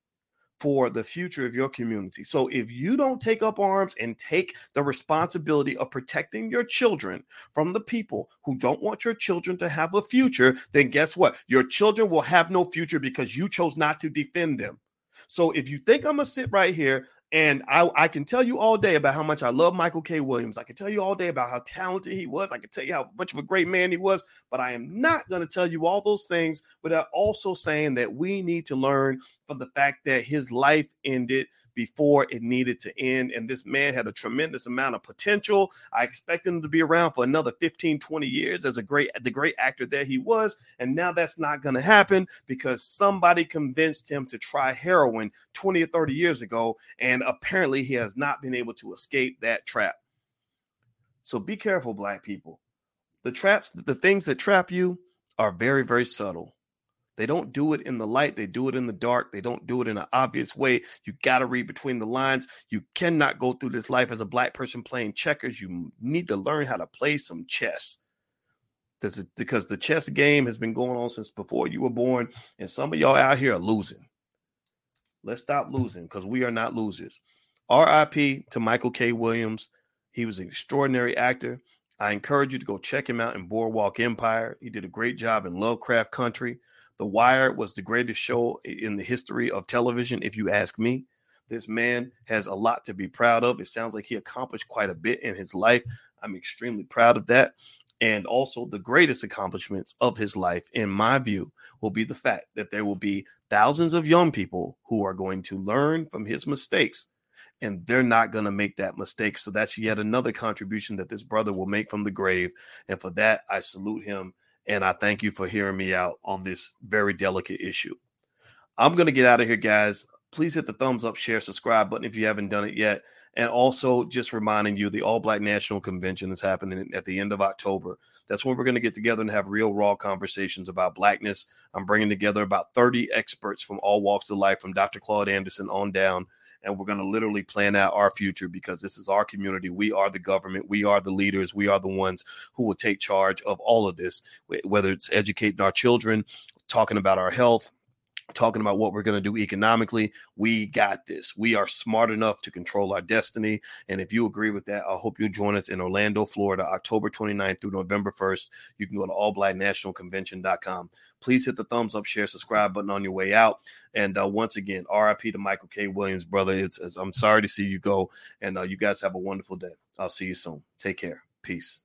for 0.59 0.89
the 0.89 1.03
future 1.03 1.45
of 1.45 1.53
your 1.53 1.69
community. 1.69 2.23
So 2.23 2.47
if 2.47 2.71
you 2.71 2.95
don't 2.95 3.21
take 3.21 3.43
up 3.43 3.59
arms 3.59 3.95
and 3.99 4.17
take 4.17 4.55
the 4.73 4.83
responsibility 4.83 5.75
of 5.77 5.91
protecting 5.91 6.49
your 6.49 6.63
children 6.63 7.23
from 7.53 7.73
the 7.73 7.81
people 7.81 8.29
who 8.45 8.57
don't 8.57 8.81
want 8.81 9.03
your 9.03 9.15
children 9.15 9.57
to 9.57 9.69
have 9.69 9.93
a 9.93 10.01
future, 10.01 10.55
then 10.71 10.89
guess 10.89 11.17
what? 11.17 11.37
Your 11.47 11.65
children 11.65 12.09
will 12.09 12.21
have 12.21 12.51
no 12.51 12.65
future 12.65 12.99
because 12.99 13.35
you 13.35 13.49
chose 13.49 13.75
not 13.75 13.99
to 13.99 14.09
defend 14.09 14.59
them. 14.59 14.79
So 15.27 15.51
if 15.51 15.69
you 15.69 15.77
think 15.79 16.05
I'm 16.05 16.17
gonna 16.17 16.25
sit 16.25 16.51
right 16.51 16.73
here 16.73 17.07
and 17.35 17.63
I, 17.67 17.91
I 17.97 18.07
can 18.07 18.23
tell 18.23 18.43
you 18.43 18.59
all 18.59 18.77
day 18.77 18.95
about 18.95 19.13
how 19.13 19.21
much 19.21 19.43
I 19.43 19.49
love 19.49 19.75
Michael 19.75 20.01
K. 20.01 20.21
Williams. 20.21 20.57
I 20.57 20.63
can 20.63 20.73
tell 20.73 20.87
you 20.87 21.03
all 21.03 21.15
day 21.15 21.27
about 21.27 21.49
how 21.49 21.61
talented 21.65 22.13
he 22.13 22.27
was. 22.27 22.49
I 22.53 22.57
can 22.59 22.69
tell 22.69 22.85
you 22.85 22.93
how 22.93 23.09
much 23.17 23.33
of 23.33 23.39
a 23.39 23.43
great 23.43 23.67
man 23.67 23.91
he 23.91 23.97
was, 23.97 24.23
but 24.49 24.61
I 24.61 24.71
am 24.71 25.01
not 25.01 25.27
going 25.27 25.41
to 25.41 25.47
tell 25.47 25.67
you 25.67 25.85
all 25.85 25.99
those 25.99 26.27
things 26.27 26.63
without 26.81 27.07
also 27.11 27.53
saying 27.53 27.95
that 27.95 28.13
we 28.13 28.41
need 28.41 28.65
to 28.67 28.77
learn 28.77 29.19
from 29.47 29.59
the 29.59 29.67
fact 29.75 30.05
that 30.05 30.23
his 30.23 30.49
life 30.49 30.87
ended 31.03 31.47
before 31.75 32.25
it 32.31 32.41
needed 32.41 32.79
to 32.79 32.99
end. 32.99 33.31
And 33.31 33.47
this 33.47 33.65
man 33.65 33.93
had 33.93 34.07
a 34.07 34.11
tremendous 34.11 34.65
amount 34.65 34.95
of 34.95 35.03
potential. 35.03 35.71
I 35.93 36.03
expect 36.03 36.47
him 36.47 36.61
to 36.61 36.67
be 36.67 36.81
around 36.81 37.11
for 37.11 37.23
another 37.23 37.51
15, 37.59 37.99
20 37.99 38.27
years 38.27 38.65
as 38.65 38.77
a 38.77 38.83
great, 38.83 39.11
the 39.21 39.31
great 39.31 39.55
actor 39.57 39.85
that 39.87 40.07
he 40.07 40.17
was. 40.17 40.55
And 40.79 40.95
now 40.95 41.11
that's 41.11 41.37
not 41.37 41.61
going 41.61 41.75
to 41.75 41.81
happen 41.81 42.27
because 42.47 42.83
somebody 42.83 43.45
convinced 43.45 44.09
him 44.09 44.25
to 44.27 44.37
try 44.37 44.73
heroin 44.73 45.31
20 45.53 45.83
or 45.83 45.87
30 45.87 46.13
years 46.13 46.41
ago. 46.41 46.77
And 46.99 47.21
apparently 47.25 47.83
he 47.83 47.93
has 47.95 48.17
not 48.17 48.41
been 48.41 48.55
able 48.55 48.73
to 48.75 48.93
escape 48.93 49.41
that 49.41 49.65
trap. 49.65 49.95
So 51.21 51.39
be 51.39 51.57
careful, 51.57 51.93
black 51.93 52.23
people. 52.23 52.59
The 53.23 53.31
traps, 53.31 53.71
the 53.71 53.95
things 53.95 54.25
that 54.25 54.39
trap 54.39 54.71
you 54.71 54.99
are 55.37 55.51
very, 55.51 55.83
very 55.83 56.05
subtle. 56.05 56.54
They 57.17 57.25
don't 57.25 57.53
do 57.53 57.73
it 57.73 57.81
in 57.81 57.97
the 57.97 58.07
light, 58.07 58.35
they 58.35 58.47
do 58.47 58.67
it 58.67 58.75
in 58.75 58.87
the 58.87 58.93
dark. 58.93 59.31
They 59.31 59.41
don't 59.41 59.65
do 59.65 59.81
it 59.81 59.87
in 59.87 59.97
an 59.97 60.05
obvious 60.11 60.55
way. 60.55 60.81
You 61.05 61.13
got 61.23 61.39
to 61.39 61.45
read 61.45 61.67
between 61.67 61.99
the 61.99 62.05
lines. 62.05 62.47
You 62.69 62.83
cannot 62.93 63.39
go 63.39 63.53
through 63.53 63.69
this 63.69 63.89
life 63.89 64.11
as 64.11 64.21
a 64.21 64.25
black 64.25 64.53
person 64.53 64.83
playing 64.83 65.13
checkers. 65.13 65.61
You 65.61 65.91
need 66.01 66.27
to 66.27 66.35
learn 66.35 66.65
how 66.65 66.77
to 66.77 66.87
play 66.87 67.17
some 67.17 67.45
chess. 67.47 67.99
This 69.01 69.17
is 69.17 69.25
because 69.37 69.67
the 69.67 69.77
chess 69.77 70.09
game 70.09 70.45
has 70.45 70.57
been 70.57 70.73
going 70.73 70.97
on 70.97 71.09
since 71.09 71.29
before 71.29 71.67
you 71.67 71.81
were 71.81 71.89
born, 71.89 72.29
and 72.59 72.69
some 72.69 72.91
of 72.91 72.99
y'all 72.99 73.15
out 73.15 73.39
here 73.39 73.53
are 73.53 73.59
losing. 73.59 74.07
Let's 75.23 75.41
stop 75.41 75.67
losing 75.71 76.03
because 76.03 76.25
we 76.25 76.43
are 76.43 76.51
not 76.51 76.73
losers. 76.73 77.21
RIP 77.69 78.49
to 78.51 78.59
Michael 78.59 78.91
K. 78.91 79.11
Williams. 79.11 79.69
He 80.11 80.25
was 80.25 80.39
an 80.39 80.47
extraordinary 80.47 81.17
actor. 81.17 81.61
I 81.99 82.11
encourage 82.11 82.51
you 82.51 82.59
to 82.59 82.65
go 82.65 82.77
check 82.77 83.09
him 83.09 83.21
out 83.21 83.35
in 83.35 83.47
Boardwalk 83.47 83.99
Empire. 83.99 84.57
He 84.59 84.69
did 84.69 84.83
a 84.83 84.89
great 84.89 85.17
job 85.17 85.45
in 85.45 85.59
Lovecraft 85.59 86.11
Country. 86.11 86.59
The 86.97 87.05
Wire 87.05 87.53
was 87.53 87.73
the 87.73 87.81
greatest 87.81 88.19
show 88.19 88.59
in 88.65 88.97
the 88.97 89.03
history 89.03 89.49
of 89.49 89.65
television, 89.65 90.19
if 90.21 90.35
you 90.35 90.49
ask 90.49 90.77
me. 90.77 91.05
This 91.47 91.69
man 91.69 92.11
has 92.25 92.47
a 92.47 92.53
lot 92.53 92.85
to 92.85 92.93
be 92.93 93.07
proud 93.07 93.43
of. 93.43 93.61
It 93.61 93.67
sounds 93.67 93.93
like 93.93 94.05
he 94.05 94.15
accomplished 94.15 94.67
quite 94.67 94.89
a 94.89 94.95
bit 94.95 95.21
in 95.21 95.35
his 95.35 95.55
life. 95.55 95.83
I'm 96.21 96.35
extremely 96.35 96.83
proud 96.83 97.17
of 97.17 97.27
that. 97.27 97.53
And 98.01 98.25
also, 98.25 98.65
the 98.65 98.79
greatest 98.79 99.23
accomplishments 99.23 99.95
of 100.01 100.17
his 100.17 100.35
life, 100.35 100.67
in 100.73 100.89
my 100.89 101.17
view, 101.19 101.53
will 101.79 101.91
be 101.91 102.03
the 102.03 102.13
fact 102.13 102.47
that 102.55 102.71
there 102.71 102.83
will 102.83 102.95
be 102.95 103.25
thousands 103.49 103.93
of 103.93 104.07
young 104.07 104.33
people 104.33 104.77
who 104.87 105.05
are 105.05 105.13
going 105.13 105.43
to 105.43 105.57
learn 105.57 106.07
from 106.07 106.25
his 106.25 106.45
mistakes 106.45 107.07
and 107.61 107.85
they're 107.85 108.03
not 108.03 108.31
going 108.31 108.45
to 108.45 108.51
make 108.51 108.77
that 108.77 108.97
mistake. 108.97 109.37
So 109.37 109.51
that's 109.51 109.77
yet 109.77 109.99
another 109.99 110.31
contribution 110.31 110.95
that 110.97 111.09
this 111.09 111.23
brother 111.23 111.53
will 111.53 111.65
make 111.65 111.89
from 111.89 112.03
the 112.03 112.11
grave. 112.11 112.51
And 112.87 112.99
for 112.99 113.09
that, 113.11 113.41
I 113.49 113.59
salute 113.59 114.03
him 114.03 114.33
and 114.67 114.83
I 114.83 114.93
thank 114.93 115.23
you 115.23 115.31
for 115.31 115.47
hearing 115.47 115.77
me 115.77 115.93
out 115.93 116.19
on 116.23 116.43
this 116.43 116.73
very 116.85 117.13
delicate 117.13 117.61
issue. 117.61 117.95
I'm 118.77 118.95
going 118.95 119.05
to 119.05 119.11
get 119.11 119.25
out 119.25 119.41
of 119.41 119.47
here, 119.47 119.55
guys. 119.55 120.05
Please 120.31 120.53
hit 120.53 120.65
the 120.65 120.73
thumbs 120.73 121.05
up, 121.05 121.15
share, 121.15 121.39
subscribe 121.39 121.89
button 121.89 122.05
if 122.05 122.17
you 122.17 122.25
haven't 122.25 122.49
done 122.49 122.65
it 122.65 122.75
yet. 122.75 123.01
And 123.37 123.49
also, 123.49 124.05
just 124.05 124.31
reminding 124.31 124.77
you, 124.77 124.89
the 124.89 125.01
All 125.01 125.19
Black 125.19 125.41
National 125.41 125.81
Convention 125.81 126.31
is 126.31 126.39
happening 126.39 126.89
at 126.93 127.03
the 127.03 127.19
end 127.19 127.33
of 127.33 127.41
October. 127.41 127.97
That's 128.27 128.45
when 128.45 128.55
we're 128.55 128.63
going 128.63 128.75
to 128.75 128.81
get 128.81 128.93
together 128.93 129.21
and 129.21 129.31
have 129.31 129.49
real, 129.49 129.73
raw 129.73 129.95
conversations 129.95 130.69
about 130.69 130.95
Blackness. 130.95 131.45
I'm 131.73 131.85
bringing 131.85 132.09
together 132.09 132.43
about 132.43 132.73
30 132.73 133.11
experts 133.11 133.61
from 133.61 133.79
all 133.83 134.01
walks 134.01 134.29
of 134.29 134.37
life, 134.37 134.61
from 134.61 134.73
Dr. 134.73 134.99
Claude 134.99 135.27
Anderson 135.27 135.69
on 135.69 135.91
down 135.91 136.27
and 136.65 136.77
we're 136.77 136.85
going 136.85 136.97
to 136.97 137.05
literally 137.05 137.43
plan 137.43 137.75
out 137.75 137.93
our 137.93 138.11
future 138.11 138.47
because 138.47 138.81
this 138.81 138.97
is 138.97 139.07
our 139.07 139.23
community. 139.23 139.69
We 139.69 139.91
are 139.91 140.09
the 140.09 140.19
government. 140.19 140.67
We 140.67 140.83
are 140.83 140.99
the 140.99 141.11
leaders. 141.11 141.55
We 141.55 141.67
are 141.67 141.79
the 141.79 141.87
ones 141.87 142.25
who 142.53 142.63
will 142.65 142.75
take 142.75 142.99
charge 142.99 143.41
of 143.43 143.59
all 143.59 143.87
of 143.87 143.95
this, 143.95 144.21
whether 144.63 144.91
it's 144.91 145.09
educating 145.13 145.61
our 145.61 145.71
children, 145.71 146.25
talking 146.67 146.97
about 146.97 147.19
our 147.19 147.31
health, 147.31 147.71
talking 148.33 148.61
about 148.61 148.77
what 148.77 148.93
we're 148.93 149.03
going 149.03 149.21
to 149.21 149.29
do 149.29 149.37
economically. 149.37 150.11
We 150.35 150.65
got 150.65 151.05
this. 151.05 151.37
We 151.37 151.55
are 151.55 151.67
smart 151.67 152.11
enough 152.11 152.41
to 152.41 152.51
control 152.51 152.93
our 152.93 153.01
destiny. 153.01 153.61
And 153.87 154.01
if 154.01 154.11
you 154.11 154.25
agree 154.25 154.51
with 154.51 154.65
that, 154.65 154.83
I 154.85 154.95
hope 154.95 155.19
you'll 155.19 155.29
join 155.29 155.55
us 155.55 155.69
in 155.69 155.79
Orlando, 155.79 156.25
Florida, 156.25 156.63
October 156.63 157.09
29th 157.09 157.61
through 157.61 157.71
November 157.71 158.11
1st. 158.11 158.49
You 158.77 158.87
can 158.87 158.97
go 158.97 159.05
to 159.05 159.11
allblacknationalconvention.com. 159.11 160.89
Please 161.21 161.45
hit 161.45 161.55
the 161.55 161.63
thumbs 161.63 161.95
up, 161.95 162.05
share, 162.05 162.27
subscribe 162.27 162.73
button 162.73 162.89
on 162.89 163.03
your 163.03 163.13
way 163.13 163.33
out. 163.33 163.59
And 163.93 164.17
uh, 164.17 164.27
once 164.27 164.57
again, 164.57 164.85
RIP 164.93 165.21
to 165.33 165.37
Michael 165.37 165.69
K. 165.69 165.87
Williams, 165.87 166.25
brother. 166.25 166.53
It's, 166.53 166.79
it's 166.79 166.95
I'm 166.95 167.13
sorry 167.13 167.41
to 167.41 167.47
see 167.47 167.65
you 167.65 167.79
go. 167.79 168.09
And 168.41 168.57
uh, 168.57 168.63
you 168.63 168.77
guys 168.77 169.01
have 169.01 169.15
a 169.15 169.19
wonderful 169.19 169.55
day. 169.55 169.75
I'll 169.97 170.09
see 170.09 170.25
you 170.25 170.33
soon. 170.33 170.63
Take 170.79 170.97
care. 170.97 171.23
Peace. 171.41 171.84